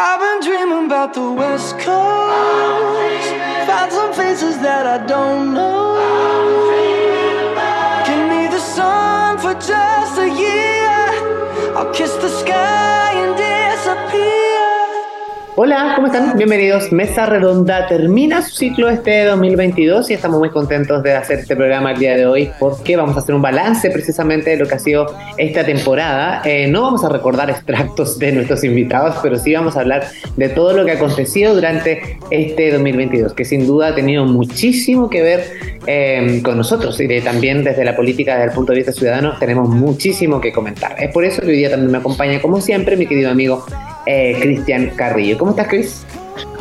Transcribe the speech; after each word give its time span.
I've 0.00 0.20
been 0.20 0.48
dreaming 0.48 0.86
about 0.86 1.12
the 1.12 1.28
West 1.32 1.76
Coast. 1.80 3.30
Found 3.66 3.90
some 3.90 4.12
faces 4.12 4.56
that 4.60 4.86
I 4.86 5.04
don't 5.04 5.54
know. 5.54 5.98
Give 8.06 8.28
me 8.30 8.46
the 8.46 8.60
sun 8.60 9.38
for 9.38 9.54
just 9.54 10.16
a 10.20 10.28
year. 10.28 11.74
I'll 11.76 11.92
kiss 11.92 12.12
the 12.14 12.28
sky. 12.28 12.97
Hola, 15.60 15.94
¿cómo 15.96 16.06
están? 16.06 16.36
Bienvenidos. 16.36 16.92
Mesa 16.92 17.26
Redonda 17.26 17.88
termina 17.88 18.42
su 18.42 18.54
ciclo 18.54 18.88
este 18.88 19.24
2022 19.24 20.08
y 20.08 20.14
estamos 20.14 20.38
muy 20.38 20.50
contentos 20.50 21.02
de 21.02 21.16
hacer 21.16 21.40
este 21.40 21.56
programa 21.56 21.90
el 21.90 21.98
día 21.98 22.16
de 22.16 22.26
hoy 22.26 22.52
porque 22.60 22.96
vamos 22.96 23.16
a 23.16 23.18
hacer 23.18 23.34
un 23.34 23.42
balance 23.42 23.90
precisamente 23.90 24.50
de 24.50 24.56
lo 24.56 24.68
que 24.68 24.76
ha 24.76 24.78
sido 24.78 25.06
esta 25.36 25.66
temporada. 25.66 26.42
Eh, 26.44 26.68
no 26.68 26.82
vamos 26.82 27.02
a 27.02 27.08
recordar 27.08 27.50
extractos 27.50 28.20
de 28.20 28.30
nuestros 28.30 28.62
invitados, 28.62 29.16
pero 29.20 29.36
sí 29.36 29.52
vamos 29.52 29.76
a 29.76 29.80
hablar 29.80 30.06
de 30.36 30.48
todo 30.48 30.74
lo 30.74 30.84
que 30.84 30.92
ha 30.92 30.94
acontecido 30.94 31.52
durante 31.56 32.20
este 32.30 32.70
2022, 32.70 33.34
que 33.34 33.44
sin 33.44 33.66
duda 33.66 33.88
ha 33.88 33.94
tenido 33.96 34.26
muchísimo 34.26 35.10
que 35.10 35.22
ver 35.22 35.44
eh, 35.88 36.40
con 36.44 36.56
nosotros 36.56 37.00
y 37.00 37.20
también 37.20 37.64
desde 37.64 37.84
la 37.84 37.96
política, 37.96 38.34
desde 38.34 38.50
el 38.50 38.52
punto 38.52 38.70
de 38.70 38.76
vista 38.76 38.92
ciudadano, 38.92 39.36
tenemos 39.40 39.68
muchísimo 39.68 40.40
que 40.40 40.52
comentar. 40.52 40.94
Es 41.02 41.12
por 41.12 41.24
eso 41.24 41.42
que 41.42 41.48
hoy 41.48 41.56
día 41.56 41.70
también 41.70 41.90
me 41.90 41.98
acompaña, 41.98 42.40
como 42.40 42.60
siempre, 42.60 42.96
mi 42.96 43.06
querido 43.06 43.32
amigo 43.32 43.66
eh, 44.06 44.36
Cristian 44.40 44.90
Carrillo. 44.90 45.38
¿Cómo 45.38 45.52
estás, 45.52 45.68
Cris? 45.68 46.06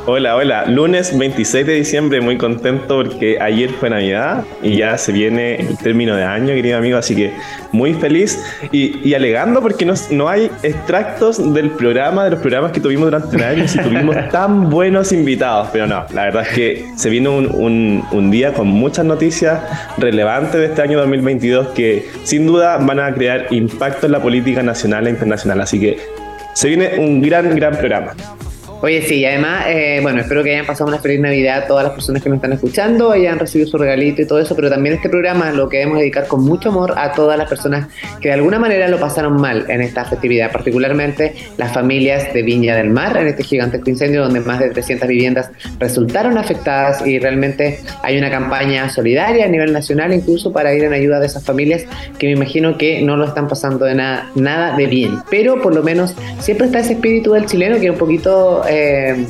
Hola, 0.10 0.38
hola. 0.38 0.66
Lunes 0.68 1.18
26 1.18 1.68
de 1.68 1.74
diciembre, 1.74 2.22
muy 2.22 2.38
contento 2.38 2.96
porque 2.96 3.42
ayer 3.42 3.70
fue 3.72 3.90
Navidad 3.90 4.46
y 4.64 4.78
ya 4.78 4.98
se 4.98 5.12
viene 5.12 5.56
el 5.56 5.78
término 5.78 6.16
de 6.16 6.24
año, 6.24 6.48
querido 6.48 6.78
amigo, 6.78 6.98
así 6.98 7.14
que 7.14 7.34
muy 7.74 7.94
feliz 7.94 8.42
y, 8.72 9.14
alegando 9.14 9.62
porque 9.62 9.84
no, 9.84 9.96
no, 10.12 10.30
hay 10.30 10.50
extractos 10.64 11.54
del 11.54 11.72
programa, 11.72 12.24
de 12.24 12.30
los 12.30 12.40
programas 12.40 12.72
que 12.72 12.80
tuvimos 12.80 13.08
durante 13.08 13.36
el 13.36 13.44
año 13.44 13.66
y 13.66 13.78
tuvimos 13.84 14.16
tan 14.32 14.70
buenos 14.70 15.12
invitados, 15.12 15.68
pero 15.74 15.88
no, 15.88 16.06
la 16.14 16.24
verdad 16.24 16.44
es 16.44 16.56
que 16.56 16.86
se 16.96 17.10
vino 17.10 17.36
un, 17.36 17.48
un, 17.54 18.06
un 18.14 18.32
día 18.32 18.54
con 18.54 18.68
muchas 18.68 19.04
noticias 19.04 19.62
relevantes 19.98 20.54
de 20.54 20.68
este 20.68 20.82
año 20.82 21.00
2022 21.00 21.68
que 21.76 22.08
sin 22.24 22.48
duda 22.48 22.78
van 22.78 23.02
a 23.02 23.14
crear 23.14 23.48
impacto 23.50 24.06
en 24.06 24.14
la 24.14 24.22
política 24.22 24.64
nacional 24.64 25.06
e 25.08 25.10
internacional, 25.10 25.60
así 25.60 25.82
que 25.82 26.27
se 26.58 26.70
viene 26.70 26.98
un 26.98 27.22
gran, 27.22 27.56
gran 27.56 27.78
programa. 27.78 28.16
Oye, 28.80 29.02
sí, 29.02 29.16
y 29.16 29.26
además, 29.26 29.66
eh, 29.70 30.00
bueno, 30.04 30.22
espero 30.22 30.44
que 30.44 30.52
hayan 30.52 30.68
pasado 30.68 30.88
una 30.88 31.00
feliz 31.00 31.20
Navidad 31.20 31.66
todas 31.68 31.84
las 31.84 31.94
personas 31.94 32.22
que 32.22 32.30
nos 32.30 32.36
están 32.36 32.54
escuchando, 32.54 33.10
hayan 33.10 33.40
recibido 33.40 33.68
su 33.68 33.78
regalito 33.80 34.22
y 34.22 34.28
todo 34.28 34.40
eso, 34.40 34.56
pero 34.56 34.70
también 34.70 34.96
este 34.96 35.10
programa 35.10 35.52
lo 35.52 35.68
queremos 35.68 35.98
dedicar 35.98 36.28
con 36.28 36.44
mucho 36.44 36.70
amor 36.70 36.94
a 36.96 37.12
todas 37.14 37.40
las 37.40 37.50
personas 37.50 37.88
que 38.22 38.28
de 38.28 38.36
alguna 38.36 38.60
manera 38.60 38.88
lo 38.88 39.00
pasaron 39.00 39.42
mal 39.42 39.66
en 39.68 39.82
esta 39.82 40.06
festividad, 40.06 40.52
particularmente 40.52 41.34
las 41.58 41.74
familias 41.74 42.32
de 42.34 42.44
Viña 42.44 42.76
del 42.76 42.92
Mar, 42.92 43.18
en 43.18 43.28
este 43.28 43.44
gigantesco 43.44 43.90
incendio 43.90 44.22
donde 44.22 44.42
más 44.42 44.60
de 44.60 44.70
300 44.70 45.08
viviendas 45.08 45.50
resultaron 45.80 46.38
afectadas 46.38 47.06
y 47.06 47.18
realmente 47.18 47.80
hay 48.04 48.20
una 48.20 48.30
campaña 48.30 48.90
solidaria 48.90 49.46
a 49.46 49.48
nivel 49.48 49.74
nacional 49.74 50.14
incluso 50.14 50.54
para 50.54 50.72
ir 50.76 50.84
en 50.84 50.94
ayuda 50.94 51.20
de 51.20 51.26
esas 51.26 51.44
familias 51.44 51.84
que 52.20 52.28
me 52.28 52.34
imagino 52.34 52.78
que 52.78 53.02
no 53.02 53.18
lo 53.18 53.26
están 53.26 53.48
pasando 53.48 53.86
de 53.86 53.96
nada, 53.96 54.30
nada 54.36 54.78
de 54.78 54.86
bien, 54.86 55.18
pero 55.32 55.64
por 55.64 55.74
lo 55.74 55.82
menos 55.82 56.14
siempre 56.40 56.68
está 56.68 56.78
ese 56.80 56.94
espíritu 56.94 57.34
del 57.34 57.48
chileno 57.48 57.80
que 57.80 57.90
un 57.90 57.98
poquito 57.98 58.67
eh, 58.68 59.26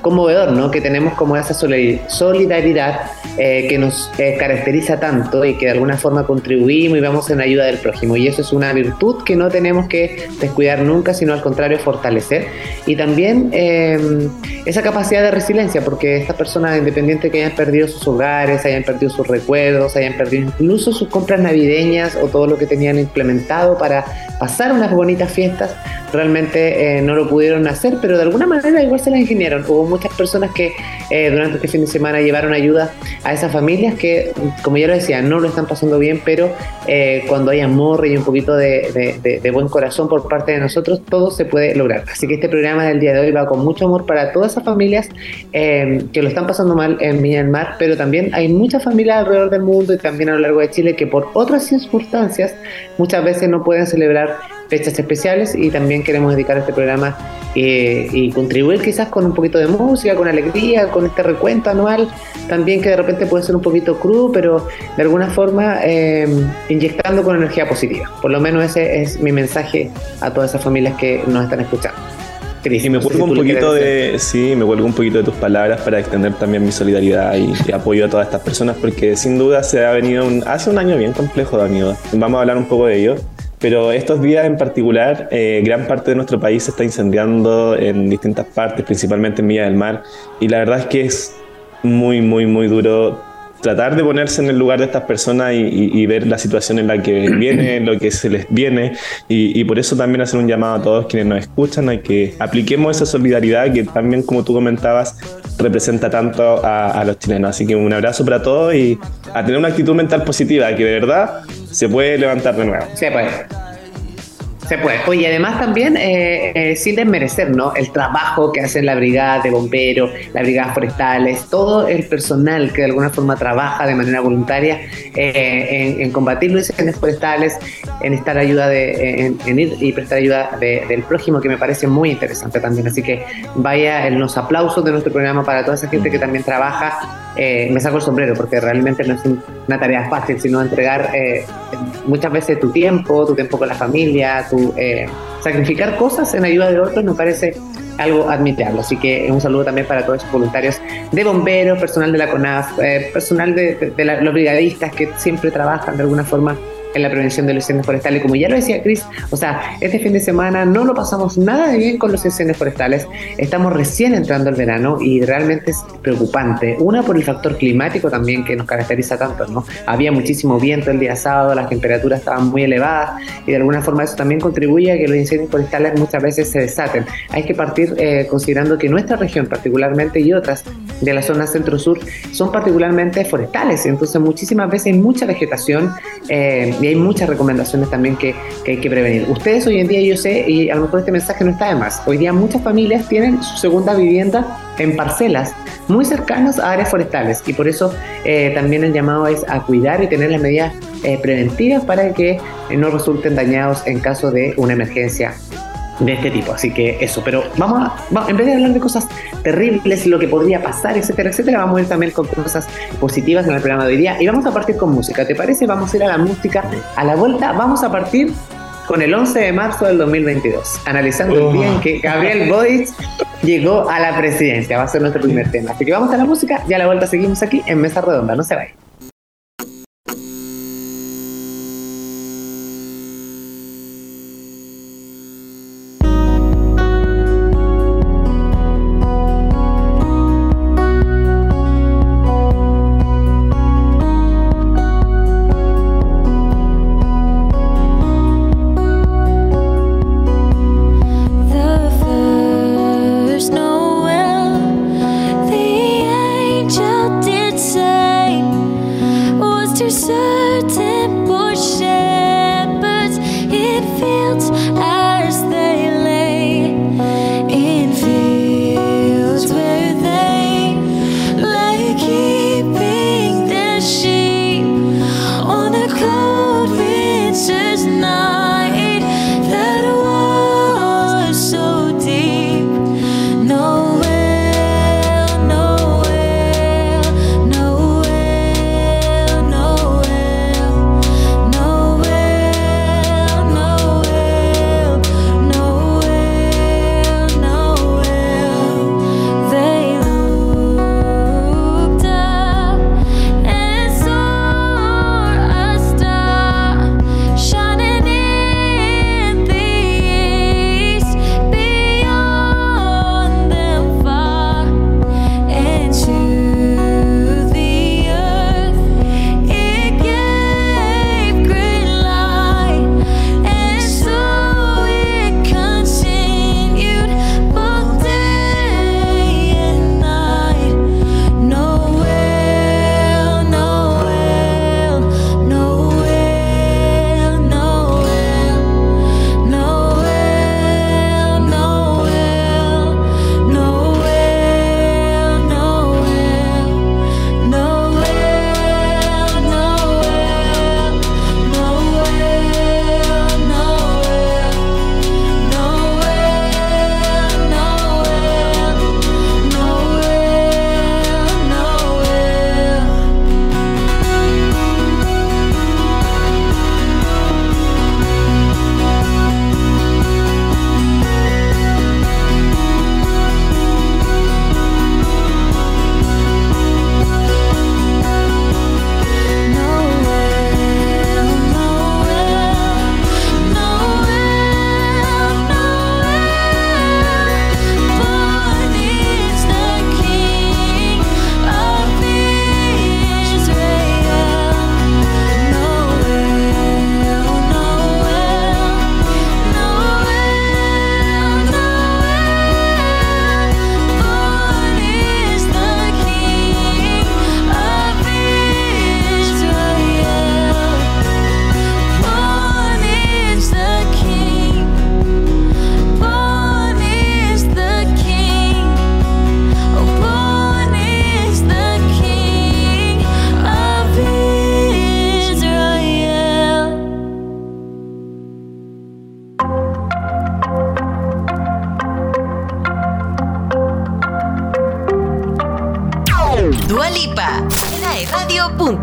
conmovedor, 0.00 0.52
¿no? 0.52 0.70
Que 0.70 0.80
tenemos 0.80 1.14
como 1.14 1.36
esa 1.36 1.54
solidaridad 1.54 3.10
eh, 3.38 3.66
que 3.68 3.78
nos 3.78 4.10
eh, 4.18 4.36
caracteriza 4.38 4.98
tanto 4.98 5.44
y 5.44 5.54
que 5.54 5.66
de 5.66 5.72
alguna 5.72 5.96
forma 5.96 6.26
contribuimos 6.26 6.98
y 6.98 7.00
vamos 7.00 7.30
en 7.30 7.40
ayuda 7.40 7.64
del 7.66 7.78
prójimo. 7.78 8.16
Y 8.16 8.26
eso 8.26 8.42
es 8.42 8.52
una 8.52 8.72
virtud 8.72 9.22
que 9.24 9.36
no 9.36 9.48
tenemos 9.48 9.86
que 9.86 10.28
descuidar 10.40 10.80
nunca, 10.80 11.14
sino 11.14 11.32
al 11.32 11.42
contrario 11.42 11.78
fortalecer. 11.78 12.48
Y 12.86 12.96
también 12.96 13.50
em, 13.52 14.28
esa 14.66 14.82
capacidad 14.82 15.22
de 15.22 15.30
resiliencia, 15.30 15.82
porque 15.82 16.16
estas 16.16 16.36
personas 16.36 16.78
independientes 16.78 17.30
que 17.30 17.44
hayan 17.44 17.56
perdido 17.56 17.88
sus 17.88 18.06
hogares, 18.08 18.64
hayan 18.64 18.82
perdido 18.82 19.10
sus 19.10 19.26
recuerdos, 19.26 19.96
hayan 19.96 20.14
perdido 20.14 20.48
incluso 20.48 20.92
sus 20.92 21.08
compras 21.08 21.40
navideñas 21.40 22.16
o 22.16 22.26
todo 22.28 22.46
lo 22.46 22.58
que 22.58 22.66
tenían 22.66 22.98
implementado 22.98 23.78
para 23.78 24.04
pasar 24.38 24.72
unas 24.72 24.90
bonitas 24.90 25.30
fiestas, 25.30 25.74
realmente 26.12 26.98
eh, 26.98 27.02
no 27.02 27.14
lo 27.14 27.28
pudieron 27.28 27.66
hacer, 27.66 27.98
pero 28.00 28.16
de 28.16 28.22
alguna 28.24 28.46
manera 28.46 28.82
igual 28.82 29.00
se 29.00 29.10
las 29.10 29.20
ingeniaron. 29.20 29.64
Hubo 29.68 29.84
muchas 29.90 30.12
personas 30.14 30.52
que 30.52 30.72
eh, 31.10 31.30
durante 31.30 31.56
este 31.56 31.68
fin 31.68 31.82
de 31.82 31.86
semana 31.86 32.20
llevaron 32.20 32.52
ayuda 32.52 32.94
a 33.24 33.32
esas 33.32 33.52
familias 33.52 33.94
que, 33.96 34.32
como 34.62 34.76
ya 34.76 34.86
lo 34.86 34.94
decía, 34.94 35.20
no 35.20 35.40
lo 35.40 35.48
están 35.48 35.66
pasando 35.66 35.98
bien, 35.98 36.22
pero 36.24 36.50
eh, 36.86 37.24
cuando 37.28 37.50
hay 37.50 37.60
amor 37.60 38.06
y 38.06 38.16
un 38.16 38.24
poquito 38.24 38.56
de, 38.56 39.50
buen 39.52 39.68
corazón 39.68 40.08
por 40.08 40.28
parte 40.28 40.52
de 40.52 40.60
nosotros, 40.60 41.02
todo 41.08 41.30
se 41.30 41.44
puede 41.44 41.74
lograr. 41.74 42.04
Así 42.10 42.26
que 42.26 42.34
este 42.34 42.48
programa 42.48 42.84
del 42.84 43.00
día 43.00 43.12
de 43.12 43.20
hoy 43.20 43.32
va 43.32 43.46
con 43.46 43.64
mucho 43.64 43.84
amor 43.86 44.06
para 44.06 44.32
todas 44.32 44.52
esas 44.52 44.64
familias 44.64 45.08
que 45.52 46.22
lo 46.22 46.28
están 46.28 46.46
pasando 46.46 46.74
mal 46.74 46.96
en 47.00 47.20
Viña 47.20 47.38
del 47.38 47.48
Mar, 47.48 47.74
pero 47.78 47.96
también 47.96 48.30
hay 48.32 48.48
muchas 48.48 48.84
familias 48.84 49.18
alrededor 49.18 49.50
del 49.50 49.62
mundo 49.62 49.92
y 49.92 49.98
también 49.98 50.30
a 50.30 50.34
lo 50.34 50.38
largo 50.38 50.60
de 50.60 50.70
Chile 50.70 50.96
que 50.96 51.06
por 51.06 51.28
otras 51.34 51.66
circunstancias 51.66 52.54
muchas 52.98 53.24
veces 53.24 53.48
no 53.48 53.64
pueden 53.64 53.86
celebrar 53.86 54.59
fechas 54.70 54.98
especiales 54.98 55.54
y 55.54 55.68
también 55.70 56.02
queremos 56.02 56.32
dedicar 56.32 56.56
este 56.56 56.72
programa 56.72 57.18
eh, 57.56 58.08
y 58.12 58.30
contribuir 58.30 58.80
quizás 58.80 59.08
con 59.08 59.26
un 59.26 59.34
poquito 59.34 59.58
de 59.58 59.66
música, 59.66 60.14
con 60.14 60.28
alegría, 60.28 60.86
con 60.88 61.04
este 61.04 61.22
recuento 61.24 61.68
anual, 61.68 62.08
también 62.48 62.80
que 62.80 62.90
de 62.90 62.96
repente 62.96 63.26
puede 63.26 63.42
ser 63.42 63.56
un 63.56 63.62
poquito 63.62 63.98
crudo, 63.98 64.30
pero 64.30 64.68
de 64.96 65.02
alguna 65.02 65.26
forma 65.28 65.80
eh, 65.82 66.28
inyectando 66.68 67.24
con 67.24 67.36
energía 67.36 67.68
positiva. 67.68 68.08
Por 68.22 68.30
lo 68.30 68.40
menos 68.40 68.64
ese 68.64 69.02
es 69.02 69.20
mi 69.20 69.32
mensaje 69.32 69.90
a 70.20 70.32
todas 70.32 70.50
esas 70.50 70.62
familias 70.62 70.96
que 70.96 71.24
nos 71.26 71.42
están 71.42 71.60
escuchando. 71.60 71.98
y 72.64 72.88
me 72.88 73.00
cuelgo 73.00 73.24
un 73.24 73.34
poquito 73.34 73.74
de, 73.74 74.14
sí, 74.18 74.54
me 74.54 74.62
un 74.62 74.92
poquito 74.92 75.18
de 75.18 75.24
tus 75.24 75.34
palabras 75.34 75.80
para 75.80 75.98
extender 75.98 76.34
también 76.34 76.64
mi 76.64 76.70
solidaridad 76.70 77.34
y, 77.34 77.72
apoyo 77.72 78.04
a 78.04 78.08
todas 78.08 78.26
estas 78.26 78.42
personas, 78.42 78.76
porque 78.80 79.16
sin 79.16 79.36
duda 79.38 79.64
se 79.64 79.84
ha 79.84 79.90
venido 79.90 80.24
un, 80.24 80.44
hace 80.46 80.70
un 80.70 80.78
año 80.78 80.96
bien 80.96 81.12
complejo, 81.12 81.60
amigo. 81.60 81.96
Vamos 82.12 82.38
a 82.38 82.42
hablar 82.42 82.56
un 82.56 82.66
poco 82.66 82.86
de 82.86 83.00
ello. 83.00 83.16
Pero 83.60 83.92
estos 83.92 84.22
días 84.22 84.46
en 84.46 84.56
particular, 84.56 85.28
eh, 85.30 85.60
gran 85.62 85.86
parte 85.86 86.12
de 86.12 86.16
nuestro 86.16 86.40
país 86.40 86.64
se 86.64 86.70
está 86.70 86.82
incendiando 86.82 87.76
en 87.76 88.08
distintas 88.08 88.46
partes, 88.46 88.84
principalmente 88.86 89.42
en 89.42 89.48
Villa 89.48 89.64
del 89.64 89.74
Mar. 89.74 90.02
Y 90.40 90.48
la 90.48 90.58
verdad 90.58 90.78
es 90.78 90.86
que 90.86 91.02
es 91.02 91.36
muy, 91.82 92.22
muy, 92.22 92.46
muy 92.46 92.68
duro 92.68 93.20
tratar 93.60 93.96
de 93.96 94.02
ponerse 94.02 94.42
en 94.42 94.48
el 94.48 94.58
lugar 94.58 94.78
de 94.78 94.86
estas 94.86 95.02
personas 95.04 95.52
y, 95.54 96.06
ver 96.06 96.26
la 96.26 96.38
situación 96.38 96.78
en 96.78 96.86
la 96.86 97.02
que 97.02 97.30
viene, 97.38 97.80
lo 97.80 97.98
que 97.98 98.10
se 98.10 98.30
les 98.30 98.46
viene. 98.48 98.92
Y, 99.28 99.62
por 99.64 99.78
eso 99.78 99.96
también 99.96 100.22
hacer 100.22 100.38
un 100.38 100.48
llamado 100.48 100.74
a 100.76 100.82
todos 100.82 101.06
quienes 101.06 101.26
nos 101.26 101.38
escuchan 101.40 101.88
a 101.88 102.00
que 102.00 102.34
apliquemos 102.38 102.96
esa 102.96 103.06
solidaridad 103.06 103.72
que 103.72 103.84
también, 103.84 104.22
como 104.22 104.44
tú 104.44 104.54
comentabas, 104.54 105.18
representa 105.58 106.10
tanto 106.10 106.64
a, 106.64 106.90
a 106.90 107.04
los 107.04 107.18
chilenos. 107.18 107.50
Así 107.50 107.66
que 107.66 107.76
un 107.76 107.92
abrazo 107.92 108.24
para 108.24 108.42
todos 108.42 108.74
y 108.74 108.98
a 109.34 109.44
tener 109.44 109.58
una 109.58 109.68
actitud 109.68 109.94
mental 109.94 110.24
positiva, 110.24 110.74
que 110.74 110.84
de 110.84 110.92
verdad 110.92 111.42
se 111.70 111.88
puede 111.88 112.18
levantar 112.18 112.56
de 112.56 112.64
nuevo. 112.64 112.84
Se 112.94 113.10
puede. 113.10 113.69
Se 114.70 114.78
puede. 114.78 115.00
Oye, 115.08 115.26
además 115.26 115.58
también, 115.58 115.96
eh, 115.96 116.52
eh, 116.54 116.76
sin 116.76 116.94
desmerecer, 116.94 117.50
¿no? 117.50 117.74
El 117.74 117.90
trabajo 117.90 118.52
que 118.52 118.60
hacen 118.60 118.86
la 118.86 118.94
brigada 118.94 119.42
de 119.42 119.50
bomberos, 119.50 120.12
las 120.32 120.44
brigadas 120.44 120.74
forestales, 120.74 121.46
todo 121.50 121.88
el 121.88 122.04
personal 122.04 122.72
que 122.72 122.82
de 122.82 122.84
alguna 122.84 123.10
forma 123.10 123.34
trabaja 123.34 123.84
de 123.84 123.96
manera 123.96 124.20
voluntaria 124.20 124.82
eh, 125.16 125.96
en, 125.98 126.12
combatir 126.12 126.52
los 126.52 126.70
incendios 126.70 127.00
forestales, 127.00 127.58
en 128.00 128.14
estar 128.14 128.38
ayuda 128.38 128.68
de, 128.68 129.34
en, 129.44 129.58
ir 129.58 129.74
y 129.80 129.90
prestar 129.90 130.18
ayuda 130.18 130.56
del 130.60 131.02
prójimo, 131.02 131.40
que 131.40 131.48
me 131.48 131.58
parece 131.58 131.88
muy 131.88 132.12
interesante 132.12 132.60
también. 132.60 132.86
Así 132.86 133.02
que 133.02 133.24
vaya 133.56 134.06
en 134.06 134.20
los 134.20 134.38
aplausos 134.38 134.84
de 134.84 134.92
nuestro 134.92 135.12
programa 135.12 135.44
para 135.44 135.64
toda 135.64 135.74
esa 135.74 135.88
gente 135.88 136.12
que 136.12 136.18
también 136.20 136.44
trabaja. 136.44 137.32
me 137.36 137.80
saco 137.80 137.96
el 137.96 138.02
sombrero 138.02 138.34
porque 138.34 138.60
realmente 138.60 139.02
no 139.02 139.14
es 139.14 139.22
una 139.66 139.80
tarea 139.80 140.08
fácil, 140.08 140.40
sino 140.40 140.62
entregar 140.62 141.10
muchas 142.06 142.32
veces 142.32 142.60
tu 142.60 142.70
tiempo, 142.70 143.26
tu 143.26 143.34
tiempo 143.34 143.58
con 143.58 143.66
la 143.66 143.74
familia, 143.74 144.46
tu 144.48 144.59
eh, 144.76 145.06
sacrificar 145.42 145.96
cosas 145.96 146.34
en 146.34 146.44
ayuda 146.44 146.70
de 146.70 146.80
otros 146.80 147.04
me 147.04 147.14
parece 147.14 147.54
algo 147.98 148.28
admirable. 148.28 148.80
Así 148.80 148.96
que 148.96 149.28
un 149.30 149.40
saludo 149.40 149.64
también 149.64 149.86
para 149.86 150.04
todos 150.04 150.20
esos 150.20 150.32
voluntarios 150.32 150.80
de 151.12 151.24
bomberos, 151.24 151.78
personal 151.78 152.12
de 152.12 152.18
la 152.18 152.30
CONAF, 152.30 152.78
eh, 152.80 153.10
personal 153.12 153.54
de, 153.54 153.92
los 154.22 154.32
brigadistas 154.32 154.92
que 154.92 155.10
siempre 155.18 155.50
trabajan 155.50 155.96
de 155.96 156.02
alguna 156.02 156.24
forma 156.24 156.56
en 156.94 157.02
la 157.02 157.10
prevención 157.10 157.46
de 157.46 157.54
los 157.54 157.64
incendios 157.64 157.86
forestales. 157.86 158.22
Como 158.22 158.36
ya 158.36 158.48
lo 158.48 158.56
decía 158.56 158.82
Chris, 158.82 159.04
o 159.30 159.36
sea, 159.36 159.76
este 159.80 159.98
fin 159.98 160.12
de 160.12 160.20
semana 160.20 160.64
no 160.64 160.84
lo 160.84 160.94
pasamos 160.94 161.38
nada 161.38 161.68
de 161.68 161.78
bien 161.78 161.98
con 161.98 162.12
los 162.12 162.24
incendios 162.24 162.56
forestales. 162.56 163.06
Estamos 163.38 163.72
recién 163.72 164.14
entrando 164.14 164.50
el 164.50 164.56
verano 164.56 164.98
y 165.00 165.22
realmente 165.22 165.70
es 165.72 165.78
preocupante. 166.02 166.76
Una 166.78 167.02
por 167.02 167.16
el 167.16 167.24
factor 167.24 167.56
climático 167.56 168.10
también 168.10 168.44
que 168.44 168.56
nos 168.56 168.66
caracteriza 168.66 169.18
tanto, 169.18 169.46
¿no? 169.46 169.64
Había 169.86 170.12
muchísimo 170.12 170.58
viento 170.58 170.90
el 170.90 170.98
día 170.98 171.16
sábado, 171.16 171.54
las 171.54 171.68
temperaturas 171.68 172.20
estaban 172.20 172.48
muy 172.48 172.64
elevadas 172.64 173.22
y 173.46 173.50
de 173.50 173.56
alguna 173.56 173.82
forma 173.82 174.04
eso 174.04 174.16
también 174.16 174.40
contribuye 174.40 174.92
a 174.92 174.96
que 174.96 175.08
los 175.08 175.16
incendios 175.16 175.50
forestales 175.50 175.98
muchas 175.98 176.22
veces 176.22 176.50
se 176.50 176.60
desaten. 176.60 177.04
Hay 177.30 177.44
que 177.44 177.54
partir 177.54 177.94
eh, 177.98 178.26
considerando 178.28 178.78
que 178.78 178.88
nuestra 178.88 179.16
región 179.16 179.46
particularmente 179.46 180.20
y 180.20 180.32
otras 180.32 180.64
de 181.00 181.14
la 181.14 181.22
zona 181.22 181.46
centro-sur 181.46 181.98
son 182.32 182.52
particularmente 182.52 183.24
forestales, 183.24 183.86
entonces 183.86 184.20
muchísimas 184.20 184.70
veces 184.70 184.86
hay 184.86 184.94
mucha 184.94 185.26
vegetación 185.26 185.92
eh, 186.28 186.74
y 186.80 186.86
hay 186.86 186.96
muchas 186.96 187.28
recomendaciones 187.28 187.90
también 187.90 188.16
que, 188.16 188.34
que, 188.64 188.72
hay 188.72 188.76
que 188.78 188.90
prevenir. 188.90 189.26
Ustedes 189.28 189.66
hoy 189.66 189.80
en 189.80 189.88
día, 189.88 190.00
yo 190.00 190.16
sé, 190.16 190.44
y 190.48 190.70
a 190.70 190.74
lo 190.74 190.82
mejor 190.82 191.00
este 191.00 191.12
mensaje 191.12 191.44
no 191.44 191.50
está 191.50 191.68
de 191.68 191.74
más, 191.76 192.02
hoy 192.06 192.18
día 192.18 192.32
muchas 192.32 192.62
familias 192.62 193.08
tienen 193.08 193.42
su 193.42 193.56
segunda 193.56 193.94
vivienda 193.94 194.74
en 194.78 194.96
parcelas 194.96 195.52
muy 195.88 196.04
cercanas 196.04 196.58
a 196.58 196.72
áreas 196.72 196.90
forestales 196.90 197.42
y 197.46 197.52
por 197.52 197.68
eso 197.68 197.92
eh, 198.24 198.52
también 198.54 198.84
el 198.84 198.92
llamado 198.92 199.26
es 199.26 199.44
a 199.48 199.60
cuidar 199.62 200.02
y 200.02 200.08
tener 200.08 200.30
las 200.30 200.40
medidas 200.40 200.72
eh, 201.02 201.18
preventivas 201.20 201.84
para 201.84 202.14
que 202.14 202.38
no 202.76 202.90
resulten 202.90 203.34
dañados 203.34 203.86
en 203.86 204.00
caso 204.00 204.30
de 204.30 204.54
una 204.56 204.74
emergencia 204.74 205.34
de 206.00 206.14
este 206.14 206.30
tipo. 206.30 206.52
Así 206.52 206.72
que 206.72 206.98
eso, 207.00 207.22
pero 207.24 207.44
vamos 207.56 207.90
a, 207.90 208.28
en 208.28 208.36
vez 208.36 208.46
de 208.46 208.54
hablar 208.54 208.72
de 208.72 208.80
cosas 208.80 209.06
terribles, 209.42 210.06
lo 210.06 210.18
que 210.18 210.28
podría 210.28 210.62
pasar, 210.62 210.96
etcétera, 210.96 211.30
etcétera, 211.30 211.58
vamos 211.58 211.78
a 211.78 211.82
ir 211.82 211.88
también 211.88 212.12
con 212.12 212.26
cosas 212.26 212.66
positivas 212.98 213.46
en 213.46 213.54
el 213.54 213.60
programa 213.60 213.86
de 213.86 213.92
hoy 213.92 213.98
día 213.98 214.20
y 214.20 214.26
vamos 214.26 214.46
a 214.46 214.52
partir 214.52 214.76
con 214.76 214.90
música. 214.92 215.26
¿Te 215.26 215.34
parece? 215.34 215.66
Vamos 215.66 215.92
a 215.92 215.96
ir 215.96 216.04
a 216.04 216.08
la 216.08 216.18
música 216.18 216.64
a 216.96 217.04
la 217.04 217.16
vuelta. 217.16 217.52
Vamos 217.52 217.82
a 217.82 217.90
partir 217.90 218.32
con 218.86 219.02
el 219.02 219.14
11 219.14 219.38
de 219.38 219.52
marzo 219.52 219.86
del 219.86 219.98
2022, 219.98 220.80
analizando 220.84 221.50
el 221.50 221.52
día 221.52 221.68
en 221.68 221.80
que 221.80 221.98
Gabriel 221.98 222.50
Boric 222.50 222.88
llegó 223.42 223.88
a 223.88 224.00
la 224.00 224.16
presidencia. 224.16 224.78
Va 224.78 224.84
a 224.84 224.88
ser 224.88 225.00
nuestro 225.00 225.22
primer 225.22 225.50
tema. 225.50 225.72
Así 225.72 225.84
que 225.84 225.92
vamos 225.92 226.12
a 226.12 226.16
la 226.16 226.24
música 226.24 226.64
y 226.68 226.74
a 226.74 226.78
la 226.78 226.86
vuelta 226.86 227.06
seguimos 227.06 227.42
aquí 227.42 227.62
en 227.66 227.80
Mesa 227.80 228.00
Redonda. 228.00 228.34
No 228.34 228.42
se 228.42 228.56
vayan. 228.56 228.79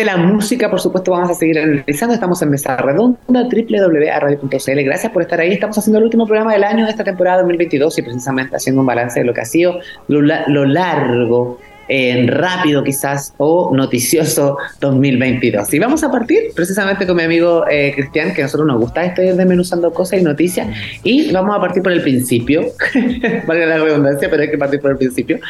De 0.00 0.06
la 0.06 0.16
música, 0.16 0.70
por 0.70 0.80
supuesto, 0.80 1.10
vamos 1.10 1.30
a 1.30 1.34
seguir 1.34 1.58
analizando. 1.58 2.14
Estamos 2.14 2.40
en 2.40 2.50
Mesa 2.50 2.74
Redonda, 2.76 3.18
www.radio.cl. 3.28 4.82
Gracias 4.82 5.12
por 5.12 5.22
estar 5.22 5.40
ahí. 5.40 5.52
Estamos 5.52 5.76
haciendo 5.76 5.98
el 5.98 6.04
último 6.04 6.26
programa 6.26 6.54
del 6.54 6.64
año 6.64 6.86
de 6.86 6.90
esta 6.90 7.04
temporada 7.04 7.38
2022 7.38 7.98
y 7.98 8.02
precisamente 8.02 8.56
haciendo 8.56 8.80
un 8.80 8.86
balance 8.86 9.20
de 9.20 9.26
lo 9.26 9.34
que 9.34 9.42
ha 9.42 9.44
sido 9.44 9.78
lo, 10.08 10.22
lo 10.22 10.64
largo 10.64 11.58
en 11.90 12.28
rápido 12.28 12.84
quizás 12.84 13.34
o 13.36 13.74
noticioso 13.74 14.56
2022. 14.80 15.74
Y 15.74 15.78
vamos 15.80 16.04
a 16.04 16.10
partir 16.10 16.52
precisamente 16.54 17.04
con 17.04 17.16
mi 17.16 17.24
amigo 17.24 17.64
eh, 17.68 17.92
Cristian, 17.94 18.32
que 18.32 18.42
a 18.42 18.44
nosotros 18.44 18.68
nos 18.68 18.78
gusta 18.78 19.04
esto 19.04 19.22
de 19.22 19.34
desmenuzando 19.34 19.92
cosas 19.92 20.20
y 20.20 20.22
noticias, 20.22 20.68
y 21.02 21.32
vamos 21.32 21.56
a 21.56 21.60
partir 21.60 21.82
por 21.82 21.92
el 21.92 22.00
principio, 22.00 22.66
valga 23.46 23.66
la 23.66 23.78
redundancia, 23.78 24.30
pero 24.30 24.42
hay 24.42 24.50
que 24.50 24.58
partir 24.58 24.80
por 24.80 24.92
el 24.92 24.98
principio. 24.98 25.40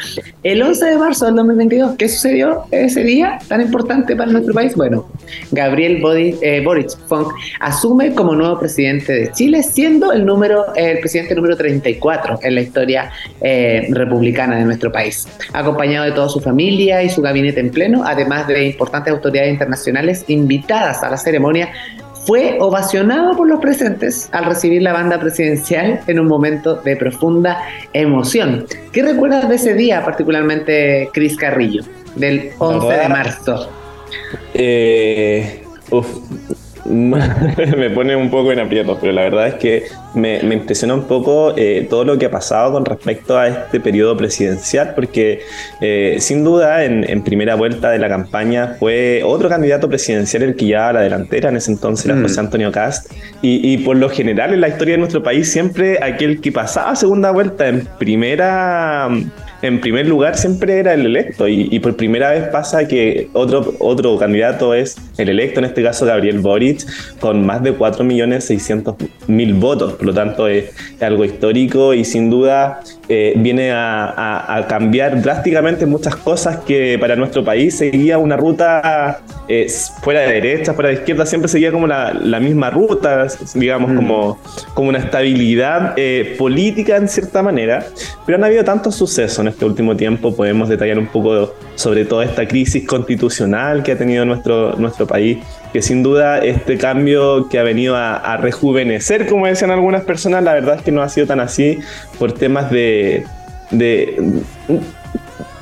El 0.41 0.61
11 0.63 0.85
de 0.85 0.97
marzo 0.97 1.25
del 1.25 1.35
2022, 1.35 1.95
¿qué 1.97 2.09
sucedió 2.09 2.63
ese 2.71 3.03
día 3.03 3.37
tan 3.47 3.61
importante 3.61 4.15
para 4.15 4.31
nuestro 4.31 4.53
país? 4.53 4.75
Bueno, 4.75 5.07
Gabriel 5.51 6.01
eh, 6.41 6.61
Boric 6.65 6.89
Funk 7.07 7.27
asume 7.59 8.13
como 8.13 8.33
nuevo 8.33 8.59
presidente 8.59 9.13
de 9.13 9.31
Chile, 9.31 9.61
siendo 9.61 10.11
el 10.11 10.25
número 10.25 10.73
el 10.75 10.99
presidente 10.99 11.35
número 11.35 11.55
34 11.55 12.39
en 12.41 12.55
la 12.55 12.61
historia 12.61 13.11
eh, 13.41 13.87
republicana 13.91 14.57
de 14.57 14.65
nuestro 14.65 14.91
país, 14.91 15.27
acompañado 15.53 16.05
de 16.05 16.11
todos 16.11 16.30
su 16.31 16.39
familia 16.39 17.03
y 17.03 17.09
su 17.09 17.21
gabinete 17.21 17.59
en 17.59 17.69
pleno, 17.69 18.03
además 18.05 18.47
de 18.47 18.65
importantes 18.65 19.13
autoridades 19.13 19.51
internacionales 19.51 20.25
invitadas 20.27 21.03
a 21.03 21.09
la 21.09 21.17
ceremonia, 21.17 21.71
fue 22.25 22.57
ovacionado 22.59 23.35
por 23.35 23.47
los 23.47 23.59
presentes 23.59 24.29
al 24.31 24.45
recibir 24.45 24.81
la 24.81 24.93
banda 24.93 25.19
presidencial 25.19 26.01
en 26.07 26.19
un 26.19 26.27
momento 26.27 26.75
de 26.75 26.95
profunda 26.95 27.63
emoción. 27.93 28.65
¿Qué 28.91 29.01
recuerdas 29.01 29.49
de 29.49 29.55
ese 29.55 29.73
día, 29.73 30.03
particularmente 30.03 31.09
Cris 31.13 31.35
Carrillo, 31.35 31.83
del 32.15 32.51
11 32.59 32.87
de 32.87 33.09
marzo? 33.09 33.69
Eh, 34.53 35.63
me 37.77 37.89
pone 37.91 38.15
un 38.15 38.29
poco 38.29 38.51
en 38.51 38.59
aprietos, 38.59 38.97
pero 38.99 39.13
la 39.13 39.23
verdad 39.23 39.47
es 39.47 39.53
que 39.55 39.83
me, 40.15 40.39
impresiona 40.39 40.93
un 40.93 41.03
poco 41.03 41.53
eh, 41.55 41.85
todo 41.89 42.03
lo 42.03 42.17
que 42.17 42.25
ha 42.25 42.31
pasado 42.31 42.73
con 42.73 42.85
respecto 42.85 43.37
a 43.37 43.47
este 43.47 43.79
periodo 43.79 44.17
presidencial, 44.17 44.93
porque 44.95 45.41
eh, 45.79 46.17
sin 46.19 46.43
duda 46.43 46.83
en, 46.83 47.21
primera 47.21 47.55
vuelta 47.55 47.91
de 47.91 47.99
la 47.99 48.09
campaña 48.09 48.75
fue 48.79 49.21
otro 49.23 49.47
candidato 49.47 49.87
presidencial 49.87 50.43
el 50.43 50.55
que 50.55 50.65
llevaba 50.65 50.93
la 50.93 51.01
delantera, 51.01 51.49
en 51.49 51.57
ese 51.57 51.71
entonces 51.71 52.07
era 52.07 52.15
mm. 52.15 52.23
José 52.23 52.39
Antonio 52.39 52.71
Cast, 52.71 53.11
y, 53.41 53.73
y, 53.73 53.77
por 53.79 53.95
lo 53.95 54.09
general 54.09 54.53
en 54.53 54.61
la 54.61 54.69
historia 54.69 54.95
de 54.95 54.99
nuestro 54.99 55.21
país 55.21 55.51
siempre 55.51 55.99
aquel 56.01 56.41
que 56.41 56.51
pasaba 56.51 56.95
segunda 56.95 57.31
vuelta 57.31 57.67
en 57.67 57.87
primera 57.99 59.09
en 59.61 59.79
primer 59.79 60.07
lugar 60.07 60.37
siempre 60.37 60.79
era 60.79 60.93
el 60.93 61.05
electo 61.05 61.47
y, 61.47 61.79
por 61.79 61.95
primera 61.95 62.31
vez 62.31 62.47
pasa 62.49 62.87
que 62.87 63.29
otro, 63.33 63.73
otro 63.79 64.17
candidato 64.17 64.73
es 64.73 64.97
el 65.17 65.29
electo, 65.29 65.59
en 65.59 65.65
este 65.65 65.83
caso 65.83 66.05
Gabriel 66.05 66.39
Boric, 66.39 66.85
con 67.19 67.45
más 67.45 67.61
de 67.63 67.77
4.600.000 67.77 69.59
votos. 69.59 69.93
Por 69.93 70.05
lo 70.05 70.13
tanto, 70.13 70.47
es, 70.47 70.71
algo 71.01 71.25
histórico 71.25 71.95
y 71.95 72.05
sin 72.05 72.29
duda 72.29 72.81
eh, 73.09 73.33
viene 73.35 73.71
a, 73.71 74.65
cambiar 74.69 75.21
drásticamente 75.21 75.85
muchas 75.85 76.15
cosas 76.15 76.57
que 76.57 76.97
para 76.99 77.15
nuestro 77.15 77.43
país 77.43 77.77
seguía 77.77 78.17
una 78.17 78.37
ruta 78.37 79.21
eh, 79.47 79.67
fuera 80.03 80.21
de 80.21 80.33
derecha, 80.33 80.73
fuera 80.73 80.89
de 80.89 80.95
izquierda, 80.95 81.25
siempre 81.25 81.49
seguía 81.49 81.71
como 81.71 81.87
la, 81.87 82.39
misma 82.39 82.69
ruta, 82.69 83.27
digamos, 83.55 83.91
mm. 83.91 83.95
como, 83.95 84.39
como 84.73 84.89
una 84.89 84.99
estabilidad 84.99 85.93
eh, 85.97 86.35
política 86.37 86.97
en 86.97 87.07
cierta 87.07 87.41
manera. 87.41 87.85
Pero 88.25 88.37
han 88.37 88.43
habido 88.43 88.63
tantos 88.63 88.95
sucesos 88.95 89.50
este 89.51 89.65
último 89.65 89.95
tiempo, 89.95 90.35
podemos 90.35 90.69
detallar 90.69 90.97
un 90.97 91.07
poco 91.07 91.53
sobre 91.75 92.05
toda 92.05 92.25
esta 92.25 92.47
crisis 92.47 92.85
constitucional 92.87 93.83
que 93.83 93.93
ha 93.93 93.97
tenido 93.97 94.25
nuestro, 94.25 94.75
nuestro 94.77 95.07
país, 95.07 95.37
que 95.71 95.81
sin 95.81 96.03
duda 96.03 96.39
este 96.39 96.77
cambio 96.77 97.47
que 97.49 97.59
ha 97.59 97.63
venido 97.63 97.95
a, 97.95 98.37
rejuvenecer, 98.37 99.27
como 99.27 99.45
decían 99.45 99.71
algunas 99.71 100.03
personas, 100.03 100.43
la 100.43 100.53
verdad 100.53 100.75
es 100.77 100.81
que 100.81 100.91
no 100.91 101.01
ha 101.01 101.09
sido 101.09 101.27
tan 101.27 101.39
así 101.39 101.79
por 102.17 102.31
temas 102.31 102.71
de, 102.71 103.25
de, 103.69 104.41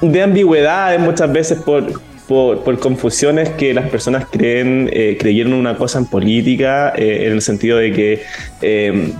de 0.01 0.22
ambigüedades 0.22 1.00
muchas 1.00 1.31
veces 1.31 1.60
por, 1.60 2.00
por, 2.29 2.79
confusiones 2.79 3.50
que 3.50 3.74
las 3.74 3.89
personas 3.89 4.25
creen, 4.31 4.89
eh, 4.93 5.17
creyeron 5.19 5.53
una 5.53 5.75
cosa 5.75 5.98
en 5.98 6.05
política, 6.05 6.93
eh, 6.96 7.25
en 7.25 7.34
el 7.34 7.41
sentido 7.41 7.77
de 7.77 7.91
que, 7.91 8.22
eh, 8.62 9.13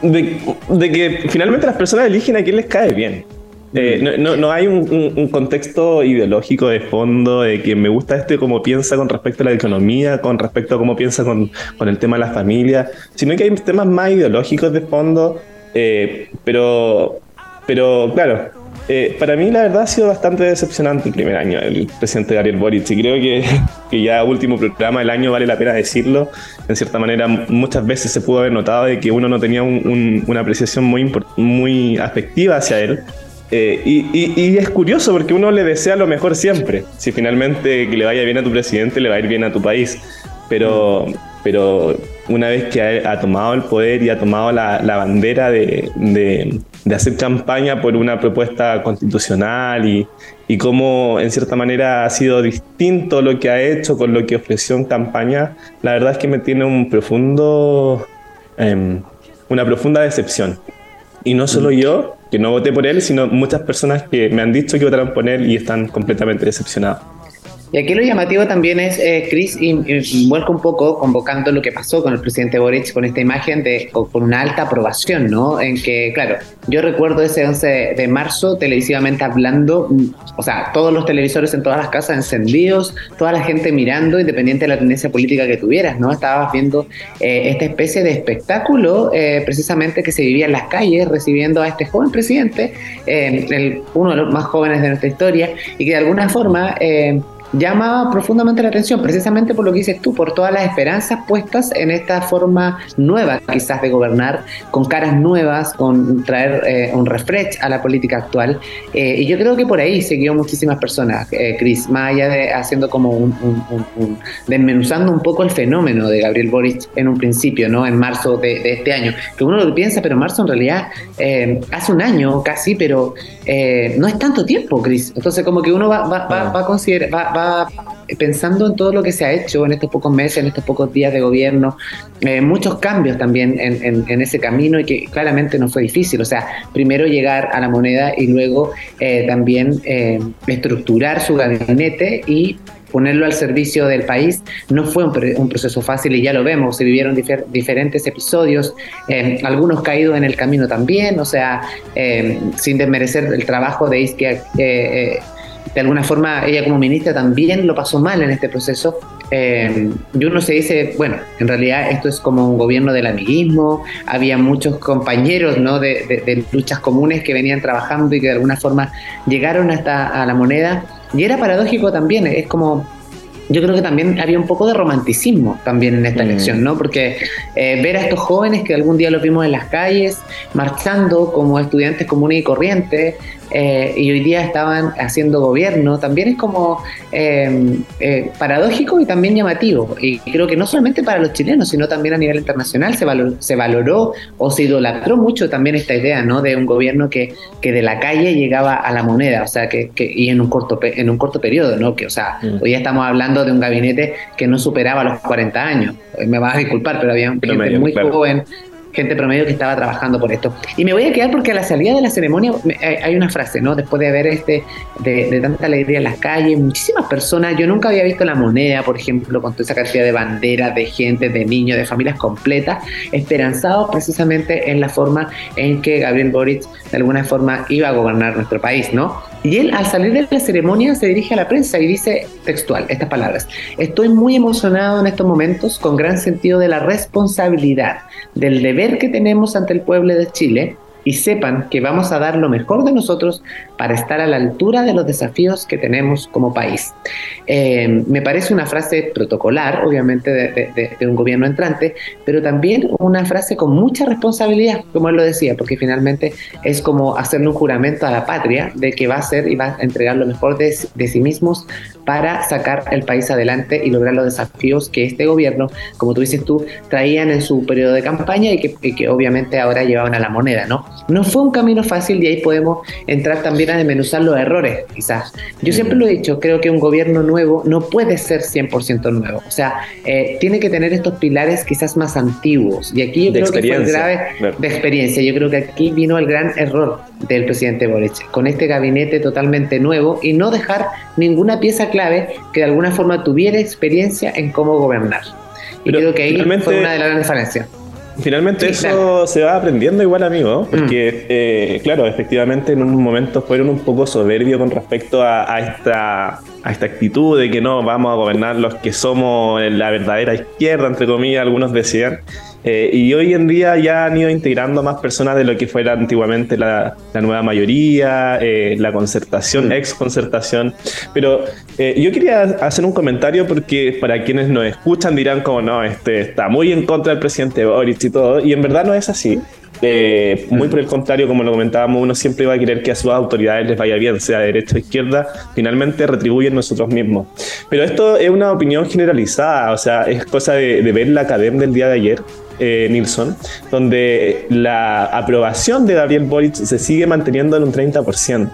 de, 0.00 0.92
que 0.92 1.26
finalmente 1.28 1.66
las 1.66 1.76
personas 1.76 2.06
eligen 2.06 2.36
a 2.36 2.42
quien 2.42 2.56
les 2.56 2.66
cae 2.66 2.94
bien. 2.94 3.26
Eh, 3.76 4.16
no, 4.20 4.36
no, 4.36 4.52
hay 4.52 4.68
un, 4.68 5.28
contexto 5.30 6.04
ideológico 6.04 6.68
de 6.68 6.78
fondo 6.78 7.42
de 7.42 7.60
que 7.60 7.74
me 7.74 7.88
gusta 7.88 8.16
este 8.16 8.38
cómo 8.38 8.62
piensa 8.62 8.96
con 8.96 9.08
respecto 9.08 9.42
a 9.42 9.46
la 9.46 9.52
economía, 9.52 10.20
con 10.20 10.38
respecto 10.38 10.76
a 10.76 10.78
cómo 10.78 10.94
piensa 10.94 11.24
con, 11.24 11.50
con 11.76 11.88
el 11.88 11.98
tema 11.98 12.16
de 12.16 12.20
la 12.20 12.32
familia, 12.32 12.88
sino 13.16 13.34
que 13.34 13.42
hay 13.42 13.50
temas 13.50 13.86
más 13.86 14.12
ideológicos 14.12 14.72
de 14.72 14.80
fondo, 14.80 15.40
eh, 15.74 16.28
pero, 16.44 17.18
pero 17.66 18.12
claro, 18.14 18.50
eh, 18.88 19.16
para 19.18 19.34
mí 19.34 19.50
la 19.50 19.62
verdad 19.62 19.82
ha 19.82 19.86
sido 19.88 20.06
bastante 20.06 20.44
decepcionante 20.44 21.08
el 21.08 21.14
primer 21.14 21.36
año 21.36 21.58
el 21.58 21.88
presidente 21.98 22.34
Gabriel 22.34 22.58
Boric 22.58 22.88
y 22.90 23.00
creo 23.00 23.14
que, 23.16 23.44
que, 23.90 24.02
ya 24.02 24.22
último 24.22 24.56
programa 24.56 25.00
del 25.00 25.10
año 25.10 25.32
vale 25.32 25.48
la 25.48 25.58
pena 25.58 25.72
decirlo. 25.72 26.30
En 26.68 26.76
cierta 26.76 27.00
manera 27.00 27.26
muchas 27.26 27.84
veces 27.84 28.12
se 28.12 28.20
pudo 28.20 28.38
haber 28.38 28.52
notado 28.52 28.84
de 28.84 29.00
que 29.00 29.10
uno 29.10 29.28
no 29.28 29.40
tenía 29.40 29.64
una 29.64 30.40
apreciación 30.40 30.84
muy, 30.84 31.10
muy 31.36 31.98
afectiva 31.98 32.56
hacia 32.56 32.78
él 32.78 33.00
eh, 33.56 33.80
y, 33.84 34.56
es 34.58 34.68
curioso 34.70 35.12
porque 35.12 35.32
uno 35.32 35.52
le 35.52 35.62
desea 35.62 35.94
lo 35.94 36.08
mejor 36.08 36.34
siempre. 36.34 36.84
Si 36.98 37.12
finalmente 37.12 37.88
que 37.88 37.96
le 37.96 38.04
vaya 38.04 38.24
bien 38.24 38.36
a 38.38 38.42
tu 38.42 38.50
presidente, 38.50 39.00
le 39.00 39.08
va 39.08 39.14
a 39.14 39.18
ir 39.20 39.28
bien 39.28 39.44
a 39.44 39.52
tu 39.52 39.62
país. 39.62 39.96
Pero, 40.48 41.06
pero 41.44 41.96
una 42.28 42.48
vez 42.48 42.64
que 42.64 43.06
ha, 43.06 43.20
tomado 43.20 43.54
el 43.54 43.62
poder 43.62 44.02
y 44.02 44.10
ha 44.10 44.18
tomado 44.18 44.50
la, 44.50 44.80
bandera 44.82 45.52
de, 45.52 45.88
de, 45.94 46.60
hacer 46.92 47.16
campaña 47.16 47.80
por 47.80 47.94
una 47.94 48.18
propuesta 48.18 48.82
constitucional 48.82 49.88
y, 49.88 50.06
y 50.48 50.58
cómo 50.58 51.20
en 51.20 51.30
cierta 51.30 51.54
manera 51.54 52.04
ha 52.04 52.10
sido 52.10 52.42
distinto 52.42 53.22
lo 53.22 53.38
que 53.38 53.50
ha 53.50 53.62
hecho 53.62 53.96
con 53.96 54.12
lo 54.12 54.26
que 54.26 54.34
ofreció 54.34 54.74
en 54.74 54.84
campaña, 54.84 55.56
la 55.82 55.92
verdad 55.92 56.12
es 56.12 56.18
que 56.18 56.26
me 56.26 56.40
tiene 56.40 56.64
un 56.64 56.90
profundo, 56.90 58.04
em, 58.56 59.00
una 59.48 59.64
profunda 59.64 60.00
decepción. 60.00 60.58
Y 61.22 61.34
no 61.34 61.46
solo 61.46 61.70
yo, 61.70 62.16
que 62.34 62.38
no 62.40 62.50
voté 62.50 62.72
por 62.72 62.84
él, 62.84 63.00
sino 63.00 63.28
muchas 63.28 63.60
personas 63.60 64.02
que 64.10 64.28
me 64.28 64.42
han 64.42 64.52
dicho 64.52 64.76
que 64.76 64.84
votaron 64.84 65.14
por 65.14 65.28
él 65.28 65.48
y 65.48 65.54
están 65.54 65.86
completamente 65.86 66.44
decepcionados. 66.44 67.13
Y 67.74 67.78
aquí 67.78 67.92
lo 67.92 68.02
llamativo 68.02 68.46
también 68.46 68.78
es, 68.78 69.00
eh, 69.00 69.26
Chris, 69.28 69.58
y, 69.60 70.28
vuelco 70.28 70.52
un 70.52 70.60
poco 70.60 70.96
convocando 70.96 71.50
lo 71.50 71.60
que 71.60 71.72
pasó 71.72 72.04
con 72.04 72.12
el 72.12 72.20
presidente 72.20 72.60
Boric, 72.60 72.92
con 72.92 73.04
esta 73.04 73.20
imagen 73.20 73.64
de 73.64 73.90
con 73.90 74.22
una 74.22 74.42
alta 74.42 74.62
aprobación, 74.62 75.26
¿no? 75.26 75.60
En 75.60 75.82
que, 75.82 76.12
claro, 76.14 76.36
yo 76.68 76.82
recuerdo 76.82 77.22
ese 77.22 77.44
11 77.44 77.94
de 77.96 78.06
marzo 78.06 78.56
televisivamente 78.58 79.24
hablando, 79.24 79.90
o 80.36 80.42
sea, 80.44 80.70
todos 80.72 80.92
los 80.92 81.04
televisores 81.04 81.52
en 81.52 81.64
todas 81.64 81.78
las 81.78 81.88
casas 81.88 82.16
encendidos, 82.18 82.94
toda 83.18 83.32
la 83.32 83.42
gente 83.42 83.72
mirando, 83.72 84.20
independiente 84.20 84.66
de 84.66 84.68
la 84.68 84.78
tendencia 84.78 85.10
política 85.10 85.44
que 85.48 85.56
tuvieras, 85.56 85.98
¿no? 85.98 86.12
Estabas 86.12 86.52
viendo 86.52 86.86
eh, 87.18 87.50
esta 87.50 87.64
especie 87.64 88.04
de 88.04 88.12
espectáculo 88.12 89.10
eh, 89.12 89.42
precisamente 89.44 90.04
que 90.04 90.12
se 90.12 90.22
vivía 90.22 90.46
en 90.46 90.52
las 90.52 90.68
calles 90.68 91.08
recibiendo 91.08 91.60
a 91.60 91.66
este 91.66 91.86
joven 91.86 92.12
presidente, 92.12 92.72
el, 93.06 93.82
uno 93.94 94.10
de 94.10 94.16
los 94.16 94.32
más 94.32 94.44
jóvenes 94.44 94.80
de 94.80 94.90
nuestra 94.90 95.08
historia, 95.08 95.50
y 95.76 95.84
que 95.84 95.90
de 95.90 95.96
alguna 95.96 96.28
forma 96.28 96.76
llama 97.58 98.10
profundamente 98.10 98.62
la 98.62 98.68
atención, 98.68 99.02
precisamente 99.02 99.54
por 99.54 99.64
lo 99.64 99.72
que 99.72 99.78
dices 99.78 100.00
tú, 100.00 100.14
por 100.14 100.32
todas 100.32 100.52
las 100.52 100.64
esperanzas 100.64 101.20
puestas 101.26 101.72
en 101.74 101.90
esta 101.90 102.22
forma 102.22 102.78
nueva 102.96 103.40
quizás 103.52 103.80
de 103.82 103.90
gobernar, 103.90 104.44
con 104.70 104.84
caras 104.84 105.14
nuevas, 105.14 105.72
con 105.74 106.24
traer 106.24 106.62
eh, 106.66 106.90
un 106.94 107.06
refresh 107.06 107.58
a 107.60 107.68
la 107.68 107.82
política 107.82 108.18
actual. 108.18 108.58
Eh, 108.92 109.16
y 109.20 109.26
yo 109.26 109.36
creo 109.38 109.56
que 109.56 109.66
por 109.66 109.80
ahí 109.80 110.02
siguió 110.02 110.34
muchísimas 110.34 110.78
personas, 110.78 111.28
eh, 111.32 111.56
Cris, 111.58 111.88
más 111.88 112.12
allá 112.12 112.28
de 112.28 112.52
haciendo 112.52 112.88
como 112.88 113.10
un, 113.10 113.34
desmenuzando 114.46 115.12
un 115.12 115.20
poco 115.20 115.42
el 115.42 115.50
fenómeno 115.50 116.08
de 116.08 116.20
Gabriel 116.20 116.50
Boric 116.50 116.88
en 116.96 117.08
un 117.08 117.16
principio, 117.16 117.68
¿no? 117.68 117.86
En 117.86 117.96
marzo 117.96 118.36
de, 118.36 118.60
este 118.64 118.92
año, 118.92 119.12
que 119.36 119.44
uno 119.44 119.56
lo 119.56 119.74
piensa, 119.74 120.02
pero 120.02 120.16
marzo 120.16 120.42
en 120.42 120.48
realidad 120.48 120.88
hace 121.70 121.92
un 121.92 122.02
año 122.02 122.42
casi, 122.42 122.74
pero 122.74 123.14
no 123.98 124.06
es 124.06 124.18
tanto 124.18 124.44
tiempo, 124.44 124.82
Cris. 124.82 125.12
Entonces 125.14 125.44
como 125.44 125.62
que 125.62 125.72
uno 125.72 125.88
va, 125.88 126.06
va, 126.08 126.26
va, 126.26 126.50
va 126.50 126.60
a 126.60 126.66
considerar, 126.66 127.14
va 127.14 127.43
pensando 128.18 128.66
en 128.66 128.76
todo 128.76 128.92
lo 128.92 129.02
que 129.02 129.12
se 129.12 129.24
ha 129.24 129.32
hecho 129.32 129.64
en 129.64 129.72
estos 129.72 129.90
pocos 129.90 130.12
meses, 130.12 130.38
en 130.38 130.46
estos 130.46 130.64
pocos 130.64 130.92
días 130.92 131.12
de 131.12 131.20
gobierno, 131.20 131.76
eh, 132.20 132.40
muchos 132.40 132.78
cambios 132.78 133.18
también 133.18 133.58
en, 133.58 134.20
ese 134.20 134.38
camino 134.38 134.78
y 134.78 134.84
que 134.84 135.06
claramente 135.06 135.58
no 135.58 135.68
fue 135.68 135.82
difícil. 135.82 136.20
O 136.20 136.24
sea, 136.24 136.46
primero 136.72 137.06
llegar 137.06 137.50
a 137.52 137.60
la 137.60 137.68
moneda 137.68 138.12
y 138.16 138.26
luego 138.26 138.72
eh, 139.00 139.24
también 139.26 139.80
eh, 139.84 140.20
estructurar 140.46 141.20
su 141.20 141.34
gabinete 141.34 142.22
y 142.26 142.58
ponerlo 142.94 143.26
al 143.26 143.32
servicio 143.32 143.86
del 143.86 144.04
país. 144.04 144.40
No 144.70 144.84
fue 144.84 145.02
un, 145.02 145.48
proceso 145.48 145.82
fácil 145.82 146.14
y 146.14 146.22
ya 146.22 146.32
lo 146.32 146.44
vemos, 146.44 146.76
se 146.76 146.84
vivieron 146.84 147.20
diferentes 147.48 148.06
episodios, 148.06 148.72
eh, 149.08 149.40
algunos 149.42 149.82
caídos 149.82 150.16
en 150.16 150.22
el 150.22 150.36
camino 150.36 150.68
también, 150.68 151.18
o 151.18 151.24
sea, 151.24 151.62
eh, 151.96 152.38
sin 152.56 152.78
desmerecer 152.78 153.24
el 153.24 153.44
trabajo 153.44 153.88
de 153.88 154.00
Isquia 154.00 154.44
de 155.74 155.80
alguna 155.80 156.04
forma 156.04 156.46
ella 156.46 156.64
como 156.64 156.78
ministra 156.78 157.12
también 157.12 157.66
lo 157.66 157.74
pasó 157.74 157.98
mal 157.98 158.22
en 158.22 158.30
este 158.30 158.48
proceso. 158.48 158.98
Eh, 159.30 159.90
y 160.12 160.24
uno 160.24 160.40
se 160.40 160.52
dice, 160.52 160.94
bueno, 160.96 161.16
en 161.40 161.48
realidad 161.48 161.90
esto 161.90 162.08
es 162.08 162.20
como 162.20 162.48
un 162.48 162.58
gobierno 162.58 162.92
del 162.92 163.06
amiguismo, 163.06 163.84
había 164.06 164.38
muchos 164.38 164.78
compañeros 164.78 165.58
¿no? 165.58 165.80
de, 165.80 166.44
luchas 166.52 166.78
comunes 166.78 167.22
que 167.22 167.32
venían 167.32 167.60
trabajando 167.60 168.14
y 168.14 168.20
que 168.20 168.28
de 168.28 168.34
alguna 168.34 168.56
forma 168.56 168.92
llegaron 169.26 169.70
hasta 169.70 170.22
a 170.22 170.26
la 170.26 170.34
moneda. 170.34 170.84
Y 171.12 171.24
era 171.24 171.38
paradójico 171.38 171.92
también, 171.92 172.26
es 172.26 172.46
como 172.46 172.86
yo 173.48 173.60
creo 173.62 173.74
que 173.74 173.82
también 173.82 174.18
había 174.20 174.38
un 174.38 174.46
poco 174.46 174.66
de 174.66 174.72
romanticismo 174.72 175.60
también 175.64 175.94
en 175.96 176.06
esta 176.06 176.22
mm. 176.22 176.26
elección, 176.26 176.64
¿no? 176.64 176.78
Porque 176.78 177.18
eh, 177.54 177.80
ver 177.82 177.96
a 177.96 178.00
estos 178.00 178.18
jóvenes 178.20 178.62
que 178.64 178.74
algún 178.74 178.96
día 178.96 179.10
los 179.10 179.22
vimos 179.22 179.44
en 179.44 179.52
las 179.52 179.66
calles, 179.66 180.18
marchando 180.54 181.30
como 181.32 181.58
estudiantes 181.58 182.06
comunes 182.06 182.38
y 182.38 182.42
corrientes, 182.42 183.16
eh, 183.50 183.94
y 183.96 184.10
hoy 184.10 184.20
día 184.20 184.42
estaban 184.42 184.92
haciendo 184.98 185.40
gobierno, 185.40 185.98
también 185.98 186.28
es 186.28 186.36
como 186.36 186.82
eh, 187.12 187.78
eh, 188.00 188.30
paradójico 188.38 189.00
y 189.00 189.06
también 189.06 189.36
llamativo. 189.36 189.96
Y 190.00 190.18
creo 190.18 190.46
que 190.46 190.56
no 190.56 190.66
solamente 190.66 191.02
para 191.02 191.18
los 191.18 191.32
chilenos, 191.32 191.68
sino 191.68 191.88
también 191.88 192.14
a 192.14 192.18
nivel 192.18 192.36
internacional 192.36 192.96
se 192.96 193.04
valoró, 193.04 193.34
se 193.40 193.56
valoró 193.56 194.12
o 194.38 194.50
se 194.50 194.64
idolatró 194.64 195.16
mucho 195.16 195.48
también 195.48 195.76
esta 195.76 195.94
idea 195.94 196.22
¿no? 196.22 196.42
de 196.42 196.56
un 196.56 196.66
gobierno 196.66 197.10
que, 197.10 197.34
que 197.60 197.72
de 197.72 197.82
la 197.82 198.00
calle 198.00 198.34
llegaba 198.34 198.74
a 198.74 198.92
la 198.92 199.02
moneda, 199.02 199.42
o 199.42 199.48
sea, 199.48 199.68
que, 199.68 199.90
y 199.96 200.28
en 200.28 200.40
un 200.40 200.48
corto, 200.48 200.78
en 200.82 201.10
un 201.10 201.18
corto 201.18 201.40
periodo, 201.40 201.76
¿no? 201.76 201.94
que 201.94 202.06
o 202.06 202.10
sea, 202.10 202.38
mm. 202.42 202.62
hoy 202.62 202.70
día 202.70 202.78
estamos 202.78 203.06
hablando 203.06 203.44
de 203.44 203.52
un 203.52 203.60
gabinete 203.60 204.14
que 204.36 204.46
no 204.46 204.58
superaba 204.58 205.04
los 205.04 205.20
40 205.20 205.62
años. 205.62 205.94
Me 206.26 206.38
vas 206.38 206.54
a 206.54 206.58
disculpar, 206.58 207.00
pero 207.00 207.12
había 207.12 207.30
un 207.30 207.40
gente 207.40 207.78
muy 207.78 207.92
joven 207.92 208.44
gente 208.94 209.16
promedio 209.16 209.44
que 209.44 209.52
estaba 209.52 209.76
trabajando 209.76 210.18
por 210.18 210.32
esto. 210.32 210.54
Y 210.76 210.84
me 210.84 210.92
voy 210.92 211.04
a 211.04 211.12
quedar 211.12 211.30
porque 211.30 211.50
a 211.50 211.54
la 211.54 211.64
salida 211.64 211.94
de 211.94 212.00
la 212.00 212.10
ceremonia 212.10 212.52
hay 213.02 213.16
una 213.16 213.28
frase, 213.28 213.60
¿no? 213.60 213.74
Después 213.74 214.00
de 214.00 214.08
haber 214.08 214.26
este, 214.26 214.64
de, 215.00 215.40
tanta 215.40 215.66
alegría 215.66 215.98
en 215.98 216.04
las 216.04 216.18
calles, 216.18 216.58
muchísimas 216.58 217.06
personas, 217.06 217.56
yo 217.58 217.66
nunca 217.66 217.88
había 217.88 218.04
visto 218.04 218.24
la 218.24 218.34
moneda, 218.34 218.82
por 218.82 218.96
ejemplo, 218.96 219.42
con 219.42 219.52
toda 219.52 219.64
esa 219.64 219.74
cantidad 219.74 220.04
de 220.04 220.12
banderas, 220.12 220.74
de 220.74 220.86
gente, 220.86 221.28
de 221.28 221.44
niños, 221.44 221.76
de 221.76 221.84
familias 221.84 222.18
completas, 222.18 222.84
esperanzados 223.12 223.90
precisamente 223.90 224.70
en 224.70 224.80
la 224.80 224.88
forma 224.88 225.30
en 225.56 225.82
que 225.82 225.98
Gabriel 225.98 226.30
Boric 226.30 226.62
de 226.90 226.96
alguna 226.96 227.24
forma 227.24 227.66
iba 227.68 227.88
a 227.88 227.92
gobernar 227.92 228.36
nuestro 228.36 228.60
país, 228.60 228.92
¿no? 228.92 229.33
Y 229.44 229.58
él 229.58 229.74
al 229.74 229.84
salir 229.84 230.14
de 230.14 230.26
la 230.30 230.40
ceremonia 230.40 230.94
se 230.94 231.06
dirige 231.06 231.34
a 231.34 231.36
la 231.36 231.48
prensa 231.48 231.78
y 231.78 231.86
dice 231.86 232.26
textual 232.46 232.86
estas 232.88 233.10
palabras, 233.10 233.46
estoy 233.76 234.08
muy 234.08 234.36
emocionado 234.36 235.00
en 235.00 235.06
estos 235.06 235.26
momentos 235.26 235.78
con 235.78 235.96
gran 235.96 236.16
sentido 236.16 236.58
de 236.58 236.68
la 236.68 236.78
responsabilidad, 236.78 237.98
del 238.34 238.62
deber 238.62 238.96
que 238.96 239.10
tenemos 239.10 239.54
ante 239.54 239.74
el 239.74 239.82
pueblo 239.82 240.14
de 240.14 240.28
Chile 240.32 240.78
y 241.04 241.14
sepan 241.14 241.68
que 241.70 241.80
vamos 241.80 242.12
a 242.12 242.18
dar 242.18 242.36
lo 242.36 242.48
mejor 242.48 242.84
de 242.84 242.92
nosotros 242.92 243.42
para 243.76 243.94
estar 243.94 244.20
a 244.20 244.26
la 244.26 244.36
altura 244.36 244.82
de 244.82 244.94
los 244.94 245.06
desafíos 245.06 245.66
que 245.66 245.78
tenemos 245.78 246.28
como 246.28 246.54
país. 246.54 246.92
Eh, 247.46 248.02
me 248.06 248.22
parece 248.22 248.54
una 248.54 248.66
frase 248.66 249.12
protocolar, 249.14 249.84
obviamente, 249.84 250.30
de, 250.30 251.06
un 251.06 251.14
gobierno 251.14 251.46
entrante, 251.46 251.94
pero 252.24 252.42
también 252.42 252.88
una 252.98 253.24
frase 253.24 253.56
con 253.56 253.70
mucha 253.70 254.06
responsabilidad, 254.06 254.84
como 254.92 255.10
él 255.10 255.16
lo 255.16 255.22
decía, 255.22 255.54
porque 255.56 255.76
finalmente 255.76 256.32
es 256.62 256.80
como 256.80 257.16
hacerle 257.16 257.48
un 257.48 257.54
juramento 257.54 258.06
a 258.06 258.10
la 258.10 258.24
patria 258.24 258.72
de 258.74 258.92
que 258.92 259.06
va 259.06 259.16
a 259.16 259.22
ser 259.22 259.48
y 259.48 259.56
va 259.56 259.76
a 259.78 259.82
entregar 259.82 260.16
lo 260.16 260.26
mejor 260.26 260.56
de, 260.56 260.72
sí 260.72 261.20
mismos 261.20 261.66
para 262.06 262.42
sacar 262.48 262.84
el 262.90 263.02
país 263.02 263.30
adelante 263.30 263.82
y 263.84 263.90
lograr 263.90 264.14
los 264.14 264.24
desafíos 264.24 264.88
que 264.88 265.04
este 265.04 265.26
gobierno, 265.26 265.68
como 265.98 266.14
tú 266.14 266.22
dices 266.22 266.44
tú, 266.44 266.64
traían 266.88 267.30
en 267.30 267.42
su 267.42 267.66
periodo 267.66 267.92
de 267.92 268.02
campaña 268.02 268.50
y 268.52 268.58
que, 268.58 268.74
y 268.80 268.94
que 268.94 269.08
obviamente 269.08 269.60
ahora 269.60 269.84
llevaban 269.84 270.14
a 270.14 270.18
la 270.18 270.30
moneda, 270.30 270.66
¿no? 270.66 270.86
No 271.08 271.24
fue 271.24 271.42
un 271.42 271.50
camino 271.50 271.82
fácil 271.82 272.22
y 272.22 272.26
ahí 272.26 272.40
podemos 272.40 272.86
entrar 273.06 273.42
también 273.42 273.70
a 273.70 273.76
desmenuzar 273.76 274.22
los 274.22 274.36
errores, 274.36 274.84
quizás. 274.94 275.32
Yo 275.62 275.72
siempre 275.72 275.96
lo 275.96 276.06
he 276.06 276.10
dicho, 276.10 276.40
creo 276.40 276.60
que 276.60 276.70
un 276.70 276.78
gobierno 276.78 277.22
nuevo 277.22 277.62
no 277.66 277.82
puede 277.82 278.16
ser 278.18 278.42
100% 278.42 279.12
nuevo. 279.12 279.42
O 279.46 279.50
sea, 279.50 279.80
eh, 280.04 280.38
tiene 280.40 280.60
que 280.60 280.70
tener 280.70 280.92
estos 280.92 281.14
pilares 281.14 281.64
quizás 281.64 281.96
más 281.96 282.16
antiguos. 282.16 282.92
Y 282.94 283.02
aquí 283.02 283.26
yo 283.26 283.32
creo 283.32 283.52
que 283.52 283.60
fue 283.62 283.84
grave 283.84 284.18
de 284.58 284.68
experiencia. 284.68 285.22
Yo 285.22 285.34
creo 285.34 285.50
que 285.50 285.56
aquí 285.58 285.90
vino 285.90 286.18
el 286.18 286.26
gran 286.26 286.52
error 286.56 287.00
del 287.28 287.44
presidente 287.44 287.86
Boric, 287.86 288.30
con 288.30 288.46
este 288.46 288.66
gabinete 288.66 289.20
totalmente 289.20 289.78
nuevo 289.80 290.20
y 290.22 290.32
no 290.32 290.50
dejar 290.50 290.86
ninguna 291.16 291.60
pieza 291.60 291.90
clave 291.90 292.34
que 292.52 292.60
de 292.60 292.66
alguna 292.66 292.90
forma 292.90 293.24
tuviera 293.24 293.58
experiencia 293.58 294.32
en 294.34 294.52
cómo 294.52 294.78
gobernar. 294.78 295.22
Y 295.84 295.90
creo 295.90 296.14
que 296.14 296.22
ahí 296.22 296.36
fue 296.60 296.78
una 296.78 296.92
de 296.92 296.98
las 296.98 297.08
grandes 297.08 297.26
diferencias. 297.26 297.83
Finalmente 298.20 298.68
eso 298.68 299.26
se 299.26 299.42
va 299.42 299.56
aprendiendo 299.56 300.02
igual, 300.02 300.22
amigo, 300.22 300.68
porque, 300.70 301.12
mm. 301.12 301.26
eh, 301.28 301.80
claro, 301.82 302.06
efectivamente 302.06 302.72
en 302.72 302.82
un 302.82 303.02
momento 303.02 303.42
fueron 303.42 303.68
un 303.68 303.80
poco 303.80 304.06
soberbios 304.06 304.58
con 304.58 304.70
respecto 304.70 305.22
a, 305.22 305.58
esta, 305.60 306.40
a 306.64 306.72
esta 306.72 306.86
actitud 306.86 307.38
de 307.38 307.50
que 307.50 307.60
no, 307.60 307.82
vamos 307.82 308.10
a 308.10 308.14
gobernar 308.14 308.56
los 308.56 308.74
que 308.76 308.92
somos 308.92 309.62
la 309.62 309.90
verdadera 309.90 310.34
izquierda, 310.34 310.86
entre 310.86 311.06
comillas, 311.06 311.42
algunos 311.42 311.72
decían. 311.72 312.20
Eh, 312.64 312.88
y 312.94 313.12
hoy 313.12 313.34
en 313.34 313.46
día 313.46 313.76
ya 313.76 314.06
han 314.06 314.16
ido 314.16 314.30
integrando 314.30 314.82
más 314.82 314.96
personas 314.96 315.36
de 315.36 315.44
lo 315.44 315.58
que 315.58 315.66
fuera 315.66 315.92
antiguamente 315.92 316.56
la, 316.56 316.96
nueva 317.12 317.42
mayoría, 317.42 318.38
eh, 318.40 318.76
la 318.78 318.90
concertación, 318.92 319.70
ex 319.72 319.92
concertación. 319.92 320.72
Pero 321.12 321.44
eh, 321.76 321.94
yo 321.98 322.10
quería 322.10 322.42
hacer 322.42 322.86
un 322.86 322.92
comentario 322.92 323.46
porque 323.46 323.98
para 324.00 324.24
quienes 324.24 324.48
nos 324.48 324.64
escuchan 324.64 325.14
dirán 325.14 325.42
como 325.42 325.60
no, 325.60 325.84
este 325.84 326.22
está 326.22 326.48
muy 326.48 326.72
en 326.72 326.86
contra 326.86 327.12
del 327.12 327.20
presidente 327.20 327.66
Boris 327.66 328.02
y 328.02 328.08
todo. 328.08 328.40
Y 328.40 328.54
en 328.54 328.62
verdad 328.62 328.86
no 328.86 328.94
es 328.94 329.10
así. 329.10 329.38
Muy 330.50 330.68
por 330.68 330.78
el 330.78 330.86
contrario, 330.86 331.26
como 331.26 331.42
lo 331.42 331.52
comentábamos, 331.52 332.02
uno 332.02 332.14
siempre 332.14 332.46
va 332.46 332.54
a 332.54 332.58
querer 332.58 332.82
que 332.82 332.90
a 332.90 332.94
sus 332.94 333.10
autoridades 333.10 333.68
les 333.68 333.76
vaya 333.76 333.96
bien, 333.96 334.20
sea 334.20 334.38
de 334.38 334.46
derecha 334.46 334.76
o 334.76 334.78
izquierda, 334.78 335.28
finalmente 335.54 336.06
retribuyen 336.06 336.54
nosotros 336.54 336.88
mismos. 336.88 337.26
Pero 337.68 337.84
esto 337.84 338.16
es 338.16 338.30
una 338.30 338.52
opinión 338.52 338.88
generalizada, 338.88 339.72
o 339.72 339.78
sea, 339.78 340.02
es 340.04 340.24
cosa 340.26 340.54
de, 340.54 340.82
de 340.82 340.92
ver 340.92 341.08
la 341.08 341.22
academia 341.22 341.60
del 341.60 341.74
día 341.74 341.88
de 341.88 341.94
ayer, 341.94 342.22
eh, 342.60 342.86
Nilsson, 342.88 343.36
donde 343.72 344.46
la 344.48 345.06
aprobación 345.06 345.86
de 345.86 345.94
Gabriel 345.94 346.22
Boric 346.22 346.54
se 346.54 346.78
sigue 346.78 347.04
manteniendo 347.04 347.56
en 347.56 347.64
un 347.64 347.72
30%. 347.72 348.48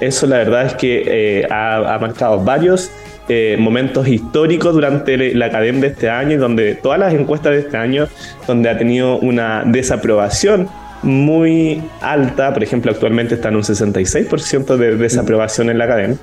Eso 0.00 0.26
la 0.26 0.38
verdad 0.38 0.66
es 0.66 0.74
que 0.74 1.04
eh, 1.06 1.46
ha, 1.48 1.96
marcado 2.00 2.42
varios 2.42 2.90
eh, 3.28 3.56
momentos 3.58 4.06
históricos 4.06 4.74
durante 4.74 5.34
la 5.34 5.46
academia 5.46 5.80
de 5.82 5.86
este 5.88 6.08
año, 6.08 6.38
donde 6.38 6.74
todas 6.74 6.98
las 6.98 7.12
encuestas 7.12 7.52
de 7.52 7.60
este 7.60 7.76
año, 7.76 8.08
donde 8.46 8.68
ha 8.68 8.78
tenido 8.78 9.18
una 9.18 9.64
desaprobación 9.64 10.68
muy 11.02 11.82
alta, 12.00 12.52
por 12.52 12.62
ejemplo, 12.62 12.90
actualmente 12.90 13.34
está 13.34 13.48
en 13.48 13.56
un 13.56 13.62
66% 13.62 14.76
de 14.76 14.96
desaprobación 14.96 15.70
en 15.70 15.78
la 15.78 15.84
academia. 15.84 16.16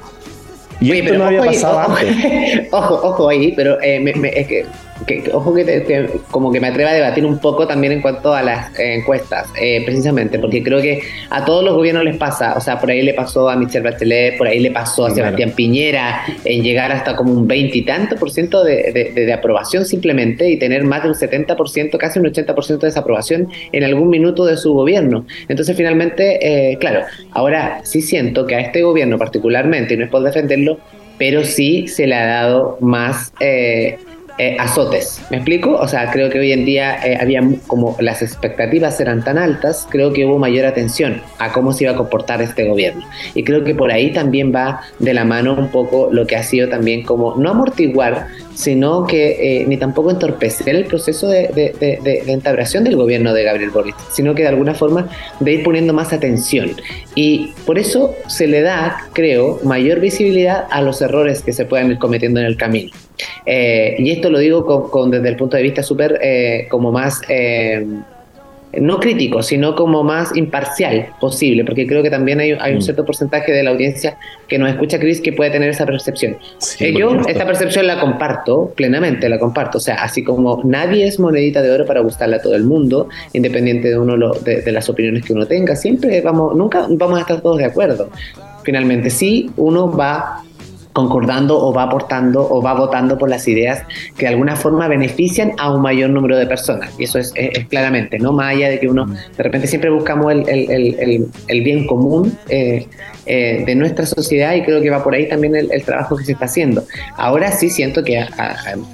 Y 0.80 0.92
esto 0.92 1.18
no 1.18 1.26
había 1.26 1.44
pasado 1.44 1.80
antes. 1.80 2.68
Ojo, 2.72 2.96
ojo 3.04 3.30
ahí, 3.30 3.54
pero 3.56 3.80
es 3.80 4.48
que 4.48 4.66
que, 5.06 5.30
ojo 5.34 5.54
que, 5.54 6.10
como 6.32 6.52
que 6.52 6.60
me 6.60 6.68
atreva 6.68 6.92
a 6.92 6.94
debatir 6.94 7.26
un 7.26 7.39
poco 7.39 7.68
también 7.68 7.94
en 7.94 8.02
cuanto 8.02 8.34
a 8.34 8.42
las 8.42 8.78
eh, 8.80 8.96
encuestas, 8.96 9.48
eh, 9.60 9.82
precisamente, 9.86 10.39
porque 10.39 10.63
creo 10.63 10.82
que 10.82 11.02
a 11.30 11.46
todos 11.46 11.63
los 11.63 11.76
gobiernos 11.76 12.04
les 12.04 12.18
pasa, 12.18 12.54
o 12.56 12.62
sea, 12.62 12.80
por 12.80 12.89
ahí 12.89 13.02
le 13.02 13.13
pasó 13.13 13.50
a 13.50 13.56
Michelle 13.56 13.89
Bachelet, 13.89 14.38
por 14.38 14.48
ahí 14.48 14.60
le 14.60 14.72
pasó 14.72 15.06
a 15.06 15.12
Sebastián 15.12 15.52
Piñera, 15.52 16.24
en 16.46 16.63
llegar 16.63 16.92
hasta 16.92 17.16
como 17.16 17.34
un 17.34 17.48
veintitanto 17.48 18.16
por 18.16 18.32
ciento 18.32 18.63
de, 18.63 19.34
aprobación 19.34 19.86
simplemente 19.86 20.50
y 20.50 20.58
tener 20.58 20.84
más 20.84 21.04
de 21.04 21.10
un 21.10 21.16
70%, 21.16 21.98
casi 21.98 22.20
un 22.20 22.26
80% 22.26 22.78
de 22.80 22.88
desaprobación 22.88 23.48
en 23.72 23.84
algún 23.84 24.10
minuto 24.10 24.46
de 24.46 24.58
su 24.58 24.74
gobierno. 24.74 25.26
Entonces, 25.48 25.76
finalmente, 25.76 26.72
eh, 26.72 26.78
claro, 26.78 27.02
ahora 27.32 27.82
sí 27.84 28.02
siento 28.02 28.46
que 28.46 28.56
a 28.56 28.60
este 28.60 28.84
gobierno 28.84 29.18
particularmente, 29.18 29.94
y 29.94 29.98
no 29.98 30.06
es 30.06 30.12
por 30.12 30.22
defenderlo, 30.22 30.78
pero 31.18 31.44
sí 31.44 31.88
se 31.88 32.08
le 32.08 32.16
ha 32.16 32.26
dado 32.26 32.78
más... 32.82 33.34
Eh, 33.39 33.98
eh, 34.38 34.58
azotes. 34.60 35.22
¿Me 35.30 35.38
explico? 35.38 35.76
O 35.76 35.88
sea, 35.88 36.10
creo 36.12 36.30
que 36.30 36.39
hoy 36.39 36.52
en 36.52 36.65
día 36.65 36.98
eh, 37.06 37.17
había 37.22 37.41
como 37.67 37.96
las 38.00 38.22
expectativas 38.22 39.00
eran 39.00 39.24
tan 39.24 39.38
altas, 39.38 39.88
creo 39.89 40.12
que 40.12 40.26
hubo 40.26 40.39
mayor 40.39 40.65
atención 40.65 41.22
a 41.38 41.52
cómo 41.52 41.72
se 41.72 41.84
iba 41.84 41.93
a 41.93 41.96
comportar 41.96 42.41
este 42.41 42.67
gobierno. 42.67 43.06
Y 43.36 43.43
creo 43.43 43.63
que 43.63 43.76
por 43.76 43.91
ahí 43.91 44.12
también 44.12 44.54
va 44.54 44.82
de 45.00 45.13
la 45.13 45.24
mano 45.24 45.54
un 45.54 45.69
poco 45.69 46.10
lo 46.12 46.26
que 46.26 46.36
ha 46.36 46.43
sido 46.43 46.67
también 46.67 47.04
como 47.04 47.36
no 47.36 47.52
amortiguar, 47.52 48.28
sino 48.56 49.06
que 49.06 49.62
eh, 49.62 49.65
ni 49.67 49.78
tampoco 49.78 50.12
entorpecer 50.12 50.76
el 50.76 50.86
proceso 50.86 51.28
de, 51.28 51.50
de, 51.50 52.00
de, 52.04 52.82
del 52.82 52.96
gobierno 52.96 53.34
de 53.34 53.43
Gabriel 53.43 53.69
Boric, 53.69 53.96
sino 54.12 54.36
que 54.36 54.43
de 54.43 54.50
alguna 54.50 54.74
forma 54.74 55.10
de 55.39 55.54
ir 55.54 55.63
poniendo 55.63 55.93
más 55.93 56.13
atención. 56.13 56.72
Y 57.15 57.54
por 57.65 57.78
eso 57.78 58.15
se 58.28 58.48
le 58.48 58.62
da, 58.62 58.98
creo, 59.13 59.60
mayor 59.63 60.00
visibilidad 60.00 60.65
a 60.72 60.82
los 60.82 61.02
errores 61.02 61.41
que 61.41 61.54
se 61.54 61.65
puedan 61.65 61.91
ir 61.91 62.00
cometiendo 62.00 62.39
en 62.39 62.46
el 62.46 62.58
camino. 62.58 62.91
Eh, 63.45 63.95
y 63.99 64.12
esto 64.12 64.29
lo 64.29 64.39
digo 64.39 64.89
con, 64.89 65.12
desde 65.12 65.29
el 65.29 65.36
punto 65.36 65.57
de 65.57 65.63
vista 65.63 65.83
súper 65.83 66.19
eh, 66.21 66.67
como 66.69 66.91
más... 66.91 67.21
Eh, 67.29 67.86
no 68.79 68.99
crítico, 68.99 69.43
sino 69.43 69.75
como 69.75 70.03
más 70.03 70.36
imparcial 70.36 71.09
posible, 71.19 71.63
porque 71.63 71.86
creo 71.86 72.01
que 72.01 72.09
también 72.09 72.39
hay, 72.39 72.53
un 72.53 72.77
mm. 72.77 72.81
cierto 72.81 73.05
porcentaje 73.05 73.51
de 73.51 73.63
la 73.63 73.69
audiencia 73.69 74.17
que 74.47 74.57
nos 74.57 74.69
escucha, 74.69 74.99
Chris, 74.99 75.21
que 75.21 75.31
puede 75.31 75.51
tener 75.51 75.69
esa 75.69 75.86
percepción. 75.86 76.38
Eh, 76.79 76.93
yo 76.97 77.19
esta 77.27 77.45
percepción 77.45 77.86
la 77.86 77.99
comparto 77.99 78.73
plenamente, 78.75 79.29
la 79.29 79.38
comparto. 79.38 79.77
O 79.77 79.81
sea, 79.81 79.95
así 79.95 80.23
como 80.23 80.62
nadie 80.63 81.05
es 81.07 81.19
monedita 81.19 81.62
de 81.62 81.71
oro 81.71 81.86
para 81.86 82.01
gustarle 82.01 82.38
a 82.38 82.41
todo 82.41 82.55
el 82.55 82.63
mundo, 82.63 83.09
independiente 83.33 83.89
de 83.89 83.97
uno 83.97 84.33
de, 84.33 84.71
las 84.71 84.89
opiniones 84.89 85.23
que 85.23 85.33
uno 85.33 85.45
tenga, 85.45 85.75
siempre 85.75 86.21
vamos, 86.21 86.55
nunca 86.55 86.88
vamos 86.89 87.19
a 87.19 87.21
estar 87.21 87.41
todos 87.41 87.57
de 87.59 87.65
acuerdo. 87.65 88.09
Finalmente, 88.63 89.09
sí, 89.09 89.51
uno 89.57 89.91
va 89.91 90.41
concordando 90.93 91.60
o 91.60 91.73
va 91.73 91.84
aportando 91.84 92.47
o 92.49 92.62
va 92.62 92.73
votando 92.73 93.17
por 93.17 93.29
las 93.29 93.47
ideas 93.47 93.84
que 94.15 94.25
de 94.25 94.27
alguna 94.27 94.56
forma 94.56 94.88
benefician 94.88 95.53
a 95.58 95.73
un 95.73 95.82
mayor 95.82 96.12
número 96.12 96.38
de 96.38 96.45
personas. 96.45 96.91
Y 96.97 97.06
eso 97.06 97.19
es, 97.19 97.34
claramente, 97.69 98.19
¿no? 98.19 98.32
Más 98.32 98.56
allá 98.56 98.69
de 98.69 98.79
que 98.79 98.88
uno 98.88 99.06
de 99.06 99.43
repente 99.43 99.67
siempre 99.67 99.89
buscamos 99.89 100.32
el, 100.32 100.47
el, 100.47 100.71
el, 100.99 101.27
el 101.47 101.62
bien 101.63 101.88
común. 101.88 102.38
Eh, 102.49 102.88
eh, 103.25 103.63
de 103.65 103.73
nuestra 103.75 104.06
sociedad 104.06 104.53
y 104.53 104.63
creo 104.63 104.82
que 104.82 104.89
va 104.89 105.01
por 105.01 105.13
ahí 105.13 105.29
también 105.29 105.56
el, 105.56 105.84
trabajo 105.86 106.17
que 106.17 106.25
se 106.25 106.34
está 106.34 106.43
haciendo. 106.43 106.84
Ahora 107.15 107.53
sí 107.53 107.69
siento 107.69 108.03
que 108.03 108.21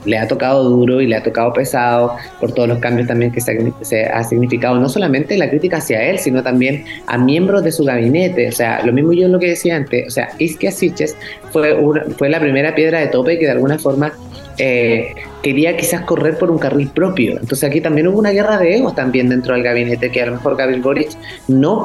le 0.05 0.17
ha 0.19 0.27
tocado 0.27 0.69
duro 0.69 1.01
y 1.01 1.07
le 1.07 1.15
ha 1.15 1.23
tocado 1.23 1.51
pesado 1.51 2.15
por 2.39 2.51
todos 2.51 2.69
los 2.69 2.77
cambios 2.77 3.07
también 3.07 3.31
que 3.31 3.41
se, 3.41 4.05
ha 4.05 4.23
significado, 4.23 4.79
no 4.79 4.87
solamente 4.87 5.35
la 5.35 5.49
crítica 5.49 5.77
hacia 5.77 6.03
él, 6.03 6.19
sino 6.19 6.43
también 6.43 6.85
a 7.07 7.17
miembros 7.17 7.63
de 7.63 7.71
su 7.71 7.83
gabinete. 7.83 8.49
O 8.49 8.51
sea, 8.51 8.85
lo 8.85 8.93
mismo 8.93 9.13
yo 9.13 9.27
lo 9.27 9.39
que 9.39 9.47
decía 9.47 9.75
antes, 9.75 10.07
o 10.07 10.11
sea, 10.11 10.29
Iskia 10.37 10.71
Siches 10.71 11.17
fue, 11.51 11.73
fue 12.17 12.29
la 12.29 12.39
primera 12.39 12.75
piedra 12.75 12.99
de 12.99 13.07
tope 13.07 13.37
que 13.39 13.45
de 13.45 13.51
alguna 13.51 13.77
forma 13.77 14.13
eh, 14.57 15.13
quería 15.41 15.77
quizás 15.77 16.01
correr 16.01 16.37
por 16.37 16.51
un 16.51 16.57
carril 16.57 16.89
propio. 16.89 17.33
Entonces 17.33 17.63
aquí 17.63 17.81
también 17.81 18.07
hubo 18.07 18.19
una 18.19 18.31
guerra 18.31 18.57
de 18.57 18.75
egos 18.75 18.95
también 18.95 19.29
dentro 19.29 19.53
del 19.53 19.63
gabinete 19.63 20.11
que 20.11 20.21
a 20.21 20.25
lo 20.25 20.33
mejor 20.33 20.57
Gabriel 20.57 20.81
Boric 20.81 21.11
no, 21.47 21.81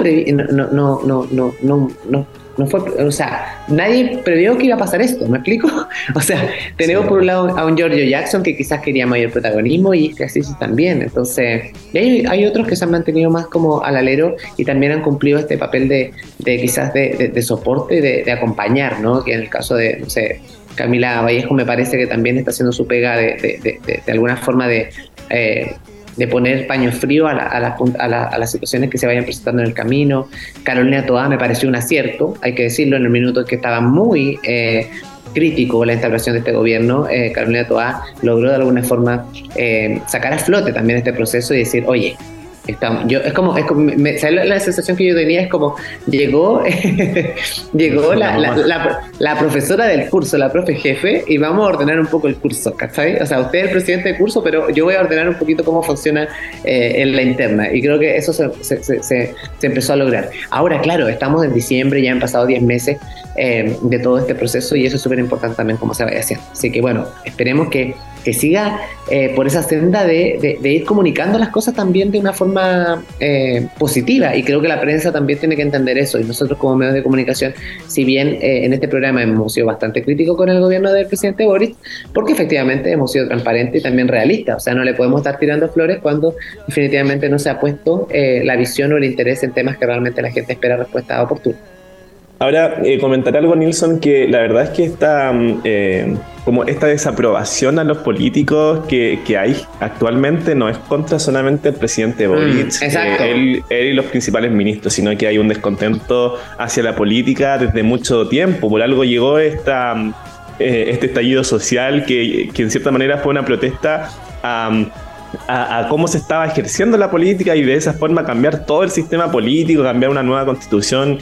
no, 0.72 1.00
no, 1.02 1.28
no, 1.30 2.26
no 2.56 2.66
fue, 2.66 2.80
o 2.80 3.10
sea, 3.10 3.64
nadie 3.68 4.20
previó 4.24 4.56
que 4.56 4.66
iba 4.66 4.76
a 4.76 4.78
pasar 4.78 5.00
esto, 5.00 5.26
¿me 5.26 5.38
explico? 5.38 5.68
O 6.14 6.20
sea, 6.20 6.48
tenemos 6.76 7.06
por 7.06 7.18
un 7.18 7.26
lado 7.26 7.56
a 7.56 7.64
un 7.64 7.76
Giorgio 7.76 8.04
Jackson 8.04 8.42
que 8.42 8.56
quizás 8.56 8.80
quería 8.80 9.06
mayor 9.06 9.30
protagonismo 9.30 9.94
y 9.94 10.14
así 10.22 10.42
también, 10.58 11.02
entonces, 11.02 11.72
hay, 11.94 12.24
hay, 12.26 12.44
otros 12.44 12.66
que 12.66 12.76
se 12.76 12.84
han 12.84 12.90
mantenido 12.90 13.30
más 13.30 13.46
como 13.46 13.82
al 13.82 13.96
alero 13.96 14.36
y 14.56 14.64
también 14.64 14.92
han 14.92 15.02
cumplido 15.02 15.38
este 15.38 15.56
papel 15.56 15.88
de, 15.88 16.12
de 16.38 16.60
quizás 16.60 16.92
de, 16.92 17.30
de, 17.32 17.42
soporte, 17.42 18.00
de, 18.00 18.22
de, 18.24 18.32
acompañar, 18.32 19.00
¿no? 19.00 19.24
Que 19.24 19.34
en 19.34 19.40
el 19.40 19.48
caso 19.48 19.76
de, 19.76 19.98
no 19.98 20.10
sé, 20.10 20.40
Camila 20.74 21.22
Vallejo 21.22 21.54
me 21.54 21.64
parece 21.64 21.96
que 21.96 22.06
también 22.06 22.38
está 22.38 22.50
haciendo 22.50 22.72
su 22.72 22.86
pega 22.86 23.16
de, 23.16 23.80
de 23.84 24.12
alguna 24.12 24.36
forma 24.36 24.68
de... 24.68 24.90
Eh, 25.30 25.74
de 26.16 26.28
poner 26.28 26.66
paño 26.66 26.92
frío 26.92 27.26
a, 27.26 27.32
a, 27.32 28.38
las 28.38 28.50
situaciones 28.50 28.90
que 28.90 28.98
se 28.98 29.06
vayan 29.06 29.24
presentando 29.24 29.62
en 29.62 29.68
el 29.68 29.74
camino. 29.74 30.28
Carolina 30.62 31.04
Toá 31.06 31.28
me 31.28 31.38
pareció 31.38 31.68
un 31.68 31.76
acierto, 31.76 32.34
hay 32.40 32.54
que 32.54 32.64
decirlo, 32.64 32.96
en 32.96 33.04
el 33.04 33.10
minuto 33.10 33.44
que 33.44 33.56
estaba 33.56 33.80
muy 33.80 34.38
eh, 34.42 34.90
crítico 35.34 35.84
la 35.84 35.94
instalación 35.94 36.34
de 36.34 36.38
este 36.40 36.52
gobierno, 36.52 37.08
eh, 37.08 37.32
Carolina 37.32 37.66
Toá 37.66 38.02
logró 38.22 38.50
de 38.50 38.56
alguna 38.56 38.82
forma 38.82 39.26
eh, 39.56 40.00
sacar 40.06 40.32
a 40.32 40.38
flote 40.38 40.72
también 40.72 40.98
este 40.98 41.12
proceso 41.12 41.54
y 41.54 41.58
decir, 41.58 41.84
oye, 41.86 42.16
Estamos, 42.66 43.04
yo, 43.08 43.18
es 43.20 43.34
como, 43.34 43.56
es 43.58 43.66
como 43.66 43.90
la, 43.90 44.58
sensación 44.58 44.96
que 44.96 45.06
yo 45.06 45.14
tenía 45.14 45.42
es 45.42 45.48
como 45.48 45.76
llegó, 46.06 46.62
llegó 47.74 48.14
la, 48.14 48.38
la, 48.38 49.10
la, 49.18 49.38
profesora 49.38 49.86
del 49.86 50.08
curso, 50.08 50.38
la 50.38 50.50
profe 50.50 50.74
jefe, 50.74 51.24
y 51.26 51.36
vamos 51.36 51.66
a 51.66 51.68
ordenar 51.74 52.00
un 52.00 52.06
poco 52.06 52.26
el 52.26 52.36
curso, 52.36 52.74
¿cachai? 52.74 53.16
O 53.16 53.26
sea, 53.26 53.40
usted 53.40 53.58
es 53.58 53.64
el 53.66 53.70
presidente 53.70 54.08
del 54.08 54.18
curso, 54.18 54.42
pero 54.42 54.70
yo 54.70 54.84
voy 54.84 54.94
a 54.94 55.00
ordenar 55.00 55.28
un 55.28 55.34
poquito 55.34 55.62
cómo 55.62 55.82
funciona 55.82 56.26
eh, 56.64 57.02
en 57.02 57.14
la 57.14 57.20
interna, 57.20 57.70
y 57.70 57.82
creo 57.82 57.98
que 57.98 58.16
eso 58.16 58.32
se, 58.32 58.50
se, 58.62 58.82
se, 58.82 59.02
se, 59.02 59.34
empezó 59.60 59.92
a 59.92 59.96
lograr. 59.96 60.30
Ahora, 60.48 60.80
claro, 60.80 61.06
estamos 61.08 61.44
en 61.44 61.52
diciembre, 61.52 62.00
ya 62.00 62.12
han 62.12 62.20
pasado 62.20 62.46
10 62.46 62.62
meses 62.62 62.96
eh, 63.36 63.76
de 63.82 63.98
todo 63.98 64.18
este 64.18 64.34
proceso, 64.34 64.74
y 64.74 64.86
eso 64.86 64.96
es 64.96 65.02
súper 65.02 65.18
importante 65.18 65.56
también 65.56 65.76
cómo 65.76 65.92
se 65.92 66.04
vaya 66.04 66.20
haciendo. 66.20 66.46
Así 66.50 66.72
que 66.72 66.80
bueno, 66.80 67.06
esperemos 67.26 67.68
que 67.68 67.94
que 68.24 68.32
siga 68.32 68.80
eh, 69.10 69.32
por 69.36 69.46
esa 69.46 69.62
senda 69.62 70.04
de, 70.04 70.58
ir 70.62 70.84
comunicando 70.84 71.38
las 71.38 71.50
cosas 71.50 71.74
también 71.74 72.10
de 72.10 72.18
una 72.18 72.32
forma 72.32 73.04
eh, 73.20 73.68
positiva. 73.78 74.34
Y 74.34 74.42
creo 74.42 74.60
que 74.60 74.68
la 74.68 74.80
prensa 74.80 75.12
también 75.12 75.38
tiene 75.38 75.56
que 75.56 75.62
entender 75.62 75.98
eso. 75.98 76.18
Y 76.18 76.24
nosotros 76.24 76.58
como 76.58 76.76
medios 76.76 76.94
de 76.94 77.02
comunicación, 77.02 77.54
si 77.86 78.04
bien 78.04 78.38
eh, 78.40 78.64
en 78.64 78.72
este 78.72 78.88
programa 78.88 79.22
hemos 79.22 79.52
sido 79.52 79.66
bastante 79.66 80.02
críticos 80.02 80.36
con 80.36 80.48
el 80.48 80.60
gobierno 80.60 80.90
del 80.92 81.06
presidente 81.06 81.44
Boris, 81.44 81.76
porque 82.12 82.32
efectivamente 82.32 82.90
hemos 82.90 83.12
sido 83.12 83.28
transparentes 83.28 83.80
y 83.80 83.82
también 83.82 84.08
realistas. 84.08 84.56
O 84.56 84.60
sea, 84.60 84.74
no 84.74 84.82
le 84.82 84.94
podemos 84.94 85.20
estar 85.20 85.38
tirando 85.38 85.68
flores 85.68 85.98
cuando 86.00 86.34
definitivamente 86.66 87.28
no 87.28 87.38
se 87.38 87.50
ha 87.50 87.60
puesto 87.60 88.08
la 88.10 88.56
visión 88.56 88.92
o 88.92 88.96
el 88.96 89.04
interés 89.04 89.42
en 89.42 89.52
temas 89.52 89.76
que 89.76 89.86
realmente 89.86 90.22
la 90.22 90.30
gente 90.30 90.54
espera 90.54 90.76
respuesta 90.76 91.22
oportuna. 91.22 91.73
Ahora, 92.38 92.82
comentaré 93.00 93.38
algo, 93.38 93.54
Nilsson, 93.54 94.00
que 94.00 94.28
la 94.28 94.40
verdad 94.40 94.64
es 94.64 94.70
que 94.70 94.84
esta... 94.84 95.32
Mm, 95.32 95.62
como 96.44 96.64
esta 96.64 96.86
desaprobación 96.86 97.78
a 97.78 97.84
los 97.84 97.98
políticos 97.98 98.86
que, 98.86 99.20
que 99.26 99.38
hay 99.38 99.56
actualmente 99.80 100.54
no 100.54 100.68
es 100.68 100.76
contra 100.76 101.18
solamente 101.18 101.70
el 101.70 101.74
presidente 101.74 102.28
mm, 102.28 102.30
Boric, 102.30 102.82
eh, 102.82 103.30
él, 103.30 103.64
él, 103.70 103.86
y 103.86 103.92
los 103.94 104.04
principales 104.06 104.52
ministros, 104.52 104.92
sino 104.92 105.16
que 105.16 105.26
hay 105.26 105.38
un 105.38 105.48
descontento 105.48 106.38
hacia 106.58 106.82
la 106.82 106.94
política 106.94 107.56
desde 107.56 107.82
mucho 107.82 108.28
tiempo. 108.28 108.68
Por 108.68 108.82
algo 108.82 109.04
llegó 109.04 109.38
esta, 109.38 109.94
eh, 110.58 110.86
este 110.88 111.06
estallido 111.06 111.44
social 111.44 112.04
que, 112.04 112.50
que, 112.52 112.62
en 112.62 112.70
cierta 112.70 112.90
manera 112.90 113.18
fue 113.18 113.30
una 113.30 113.44
protesta 113.44 114.10
a 114.42 114.70
a, 115.48 115.86
cómo 115.88 116.08
se 116.08 116.18
estaba 116.18 116.46
ejerciendo 116.46 116.96
la 116.96 117.10
política 117.10 117.54
y 117.56 117.62
de 117.62 117.74
esa 117.74 117.92
forma 117.92 118.24
cambiar 118.24 118.66
todo 118.66 118.82
el 118.82 118.90
sistema 118.90 119.30
político, 119.30 119.82
cambiar 119.82 120.10
una 120.10 120.22
nueva 120.22 120.46
constitución, 120.46 121.18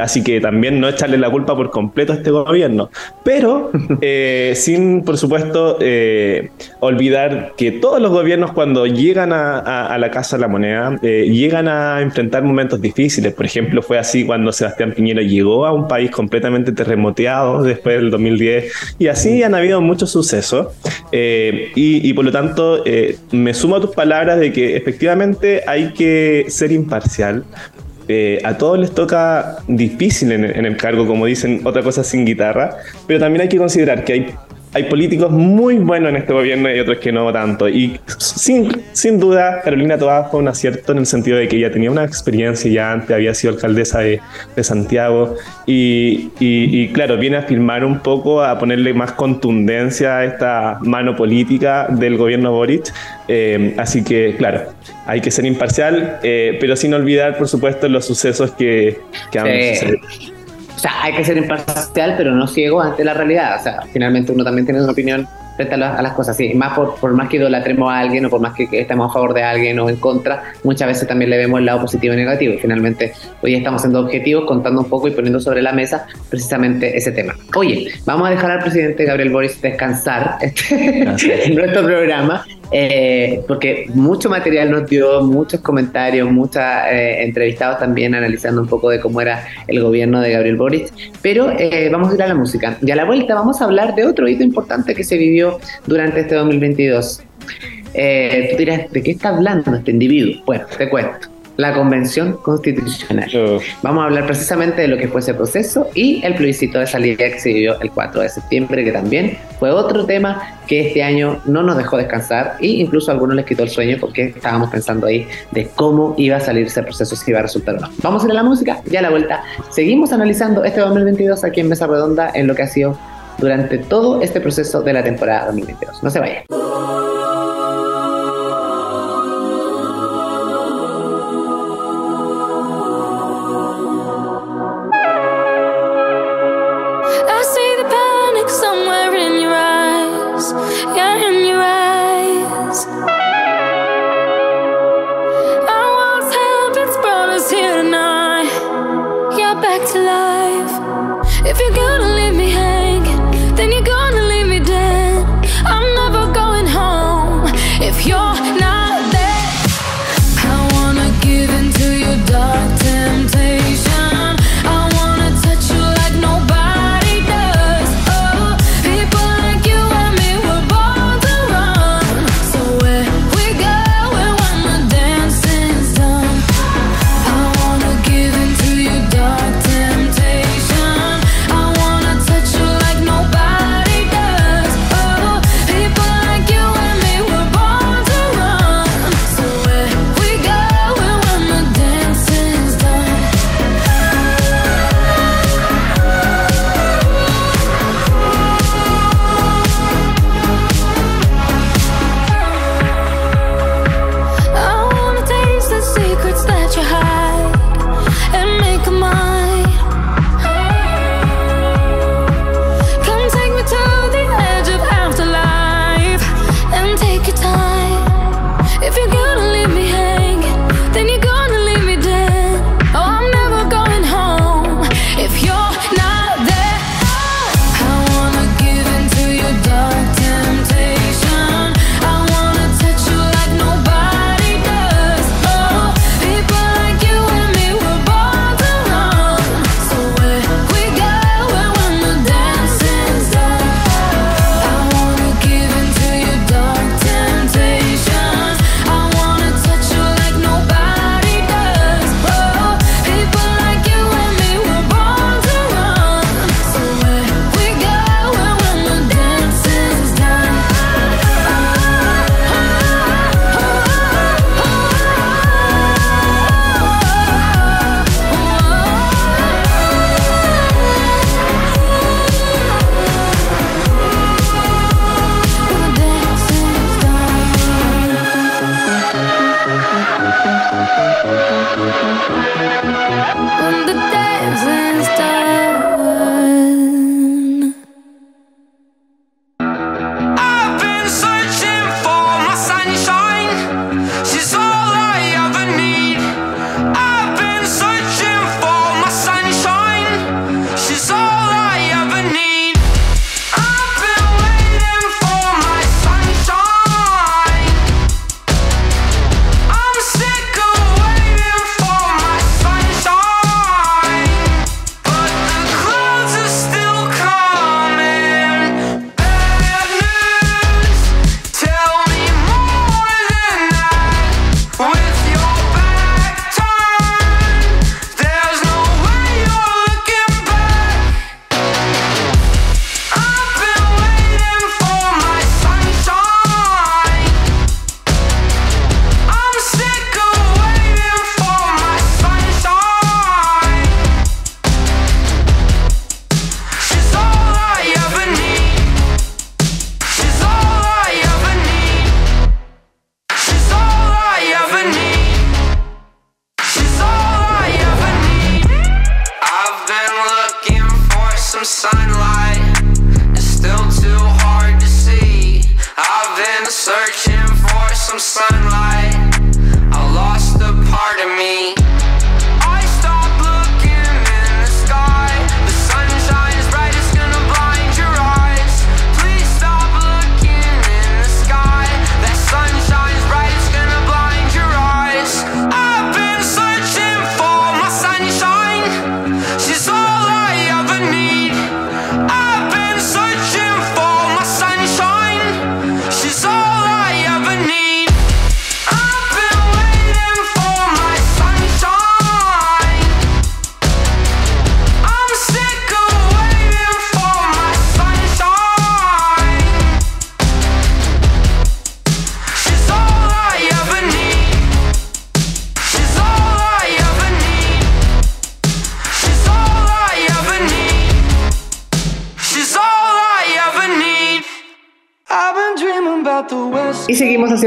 así 0.00 0.22
que 0.22 0.40
también 0.40 0.80
no 0.80 0.88
echarle 0.88 1.18
la 1.18 1.30
culpa 1.30 1.56
por 1.56 1.70
completo 1.70 2.12
a 2.12 2.16
este 2.16 2.30
gobierno, 2.30 2.90
pero 3.24 3.70
eh, 4.00 4.52
sin, 4.56 5.02
por 5.02 5.18
supuesto, 5.18 5.78
eh, 5.80 6.50
olvidar 6.80 7.54
que 7.56 7.72
todos 7.72 8.00
los 8.00 8.10
gobiernos 8.10 8.52
cuando 8.52 8.86
llegan 8.86 9.32
a, 9.32 9.96
la 9.98 10.10
Casa 10.10 10.36
de 10.36 10.40
la 10.40 10.48
Moneda, 10.48 10.98
eh, 11.02 11.28
llegan 11.30 11.68
a 11.68 12.00
enfrentar 12.00 12.42
momentos 12.42 12.80
difíciles, 12.80 13.32
por 13.34 13.46
ejemplo, 13.46 13.82
fue 13.82 13.98
así 13.98 14.24
cuando 14.24 14.52
Sebastián 14.52 14.92
Piñera 14.92 15.22
llegó 15.22 15.66
a 15.66 15.72
un 15.72 15.86
país 15.86 16.10
completamente 16.10 16.72
terremoteado 16.72 17.62
después 17.62 17.96
del 17.96 18.10
2010, 18.10 18.96
y 18.98 19.06
así 19.08 19.42
han 19.42 19.54
habido 19.54 19.80
muchos 19.80 20.10
sucesos, 20.10 20.68
y, 21.12 21.70
y, 21.74 22.12
por 22.14 22.24
lo 22.24 22.32
tanto 22.32 22.82
me 23.30 23.51
sumo 23.54 23.76
a 23.76 23.80
tus 23.80 23.94
palabras 23.94 24.38
de 24.38 24.52
que 24.52 24.76
efectivamente 24.76 25.62
hay 25.66 25.92
que 25.92 26.46
ser 26.48 26.72
imparcial. 26.72 27.44
Eh, 28.08 28.40
a 28.44 28.58
todos 28.58 28.78
les 28.78 28.92
toca 28.92 29.58
difícil 29.68 30.32
en, 30.32 30.44
en, 30.44 30.66
el 30.66 30.76
cargo, 30.76 31.06
como 31.06 31.26
dicen, 31.26 31.60
otra 31.64 31.82
cosa 31.82 32.02
sin 32.02 32.24
guitarra, 32.24 32.76
pero 33.06 33.20
también 33.20 33.42
hay 33.42 33.48
que 33.48 33.58
considerar 33.58 34.04
que 34.04 34.12
hay 34.12 34.34
hay 34.74 34.84
políticos 34.84 35.30
muy 35.30 35.76
buenos 35.76 36.10
en 36.10 36.16
este 36.16 36.32
gobierno 36.32 36.74
y 36.74 36.80
otros 36.80 36.98
que 36.98 37.12
no 37.12 37.30
tanto. 37.32 37.68
Y 37.68 38.00
sin, 38.06 38.82
sin 38.92 39.20
duda, 39.20 39.60
Carolina 39.62 39.98
Toá 39.98 40.24
fue 40.30 40.40
un 40.40 40.48
acierto 40.48 40.92
en 40.92 40.98
el 40.98 41.06
sentido 41.06 41.36
de 41.36 41.46
que 41.46 41.56
ella 41.56 41.70
tenía 41.70 41.90
una 41.90 42.04
experiencia 42.04 42.70
ya 42.70 42.92
antes, 42.92 43.10
había 43.10 43.34
sido 43.34 43.52
alcaldesa 43.52 44.00
de, 44.00 44.20
de 44.56 44.64
Santiago. 44.64 45.36
Y, 45.66 46.30
y, 46.40 46.88
claro, 46.88 47.18
viene 47.18 47.36
a 47.36 47.42
firmar 47.42 47.84
un 47.84 48.00
poco, 48.00 48.42
a 48.42 48.58
ponerle 48.58 48.94
más 48.94 49.12
contundencia 49.12 50.18
a 50.18 50.24
esta 50.24 50.78
mano 50.80 51.16
política 51.16 51.88
del 51.90 52.16
gobierno 52.16 52.52
Boric. 52.52 52.92
Eh, 53.28 53.74
así 53.76 54.02
que, 54.02 54.36
claro, 54.38 54.62
hay 55.06 55.20
que 55.20 55.30
ser 55.30 55.44
imparcial, 55.44 56.18
eh, 56.22 56.56
pero 56.60 56.76
sin 56.76 56.94
olvidar, 56.94 57.36
por 57.36 57.48
supuesto, 57.48 57.88
los 57.88 58.06
sucesos 58.06 58.52
que, 58.52 58.98
que 59.30 59.38
han 59.38 59.46
sucedido. 59.74 60.31
O 60.82 60.88
sea, 60.88 61.00
hay 61.00 61.12
que 61.14 61.24
ser 61.24 61.36
imparcial, 61.36 62.14
pero 62.16 62.34
no 62.34 62.48
ciego 62.48 62.80
ante 62.80 63.04
la 63.04 63.14
realidad. 63.14 63.54
O 63.60 63.62
sea, 63.62 63.82
finalmente 63.92 64.32
uno 64.32 64.42
también 64.42 64.66
tiene 64.66 64.82
una 64.82 64.90
opinión 64.90 65.28
frente 65.54 65.76
a, 65.76 65.78
las 65.78 66.12
cosas. 66.14 66.36
Sí, 66.36 66.54
más 66.54 66.74
por, 66.74 66.96
por, 66.96 67.12
más 67.12 67.28
que 67.28 67.36
idolatremos 67.36 67.88
a 67.88 68.00
alguien 68.00 68.26
o 68.26 68.30
por 68.30 68.40
más 68.40 68.52
que, 68.52 68.66
estemos 68.72 69.08
a 69.08 69.12
favor 69.12 69.32
de 69.32 69.44
alguien 69.44 69.78
o 69.78 69.88
en 69.88 69.94
contra, 69.94 70.42
muchas 70.64 70.88
veces 70.88 71.06
también 71.06 71.30
le 71.30 71.38
vemos 71.38 71.60
el 71.60 71.66
lado 71.66 71.82
positivo 71.82 72.14
y 72.14 72.16
negativo. 72.16 72.54
Y 72.54 72.58
finalmente, 72.58 73.12
hoy 73.42 73.54
estamos 73.54 73.82
siendo 73.82 74.00
objetivos, 74.00 74.44
contando 74.44 74.80
un 74.80 74.88
poco 74.88 75.06
y 75.06 75.12
poniendo 75.12 75.38
sobre 75.38 75.62
la 75.62 75.72
mesa 75.72 76.04
precisamente 76.28 76.96
ese 76.96 77.12
tema. 77.12 77.36
Oye, 77.54 77.92
vamos 78.04 78.26
a 78.26 78.30
dejar 78.32 78.50
al 78.50 78.58
presidente 78.58 79.04
Gabriel 79.04 79.30
Boris 79.30 79.62
descansar 79.62 80.38
este, 80.40 81.04
en 81.04 81.54
nuestro 81.54 81.84
programa 81.84 82.44
eh, 82.72 83.42
porque 83.46 83.86
mucho 83.94 84.30
material 84.30 84.70
nos 84.70 84.88
dio, 84.88 85.22
muchos 85.22 85.60
comentarios, 85.60 86.30
muchos 86.30 86.62
eh, 86.90 87.22
entrevistados 87.22 87.78
también 87.78 88.14
analizando 88.14 88.62
un 88.62 88.68
poco 88.68 88.88
de 88.88 89.00
cómo 89.00 89.20
era 89.20 89.44
el 89.66 89.82
gobierno 89.82 90.20
de 90.20 90.32
Gabriel 90.32 90.56
Boric. 90.56 90.92
Pero 91.20 91.50
eh, 91.50 91.88
vamos 91.90 92.10
a 92.10 92.14
ir 92.14 92.22
a 92.22 92.26
la 92.26 92.34
música. 92.34 92.78
Y 92.80 92.90
a 92.90 92.96
la 92.96 93.04
vuelta 93.04 93.34
vamos 93.34 93.60
a 93.60 93.64
hablar 93.64 93.94
de 93.94 94.06
otro 94.06 94.26
hito 94.26 94.42
importante 94.42 94.94
que 94.94 95.04
se 95.04 95.16
vivió 95.16 95.58
durante 95.86 96.20
este 96.20 96.34
2022. 96.34 97.22
tú 97.92 98.56
dirás, 98.56 98.90
¿de 98.90 99.02
qué 99.02 99.10
está 99.10 99.30
hablando 99.30 99.74
este 99.74 99.90
individuo? 99.90 100.42
Bueno, 100.46 100.64
te 100.76 100.88
cuento. 100.88 101.41
La 101.56 101.74
Convención 101.74 102.34
Constitucional. 102.42 103.30
Vamos 103.82 104.02
a 104.02 104.06
hablar 104.06 104.26
precisamente 104.26 104.82
de 104.82 104.88
lo 104.88 104.96
que 104.96 105.08
fue 105.08 105.20
ese 105.20 105.34
proceso 105.34 105.88
y 105.94 106.24
el 106.24 106.34
plebiscito 106.34 106.78
de 106.78 106.86
salida 106.86 107.16
que 107.16 107.38
se 107.38 107.52
vivió 107.52 107.80
el 107.80 107.90
4 107.90 108.22
de 108.22 108.28
septiembre, 108.28 108.84
que 108.84 108.92
también 108.92 109.38
fue 109.58 109.70
otro 109.70 110.04
tema 110.06 110.58
que 110.66 110.88
este 110.88 111.02
año 111.02 111.40
no 111.44 111.62
nos 111.62 111.76
dejó 111.76 111.96
descansar 111.96 112.56
e 112.60 112.68
incluso 112.68 113.10
a 113.10 113.14
algunos 113.14 113.36
les 113.36 113.46
quitó 113.46 113.62
el 113.62 113.70
sueño 113.70 113.96
porque 114.00 114.26
estábamos 114.26 114.70
pensando 114.70 115.06
ahí 115.06 115.26
de 115.50 115.68
cómo 115.74 116.14
iba 116.16 116.36
a 116.36 116.40
salir 116.40 116.66
ese 116.66 116.82
proceso, 116.82 117.14
si 117.16 117.30
iba 117.30 117.40
a 117.40 117.42
resultar 117.42 117.76
o 117.76 117.80
no. 117.80 117.90
Vamos 118.02 118.22
a 118.22 118.26
ir 118.26 118.32
a 118.32 118.34
la 118.34 118.42
música, 118.42 118.80
ya 118.86 119.00
a 119.00 119.02
la 119.02 119.10
vuelta. 119.10 119.42
Seguimos 119.70 120.12
analizando 120.12 120.64
este 120.64 120.80
2022 120.80 121.44
aquí 121.44 121.60
en 121.60 121.68
Mesa 121.68 121.86
Redonda 121.86 122.30
en 122.34 122.46
lo 122.46 122.54
que 122.54 122.62
ha 122.62 122.68
sido 122.68 122.96
durante 123.38 123.78
todo 123.78 124.22
este 124.22 124.40
proceso 124.40 124.82
de 124.82 124.92
la 124.92 125.02
temporada 125.02 125.46
2022. 125.46 126.02
No 126.02 126.10
se 126.10 126.20
vayan. 126.20 127.01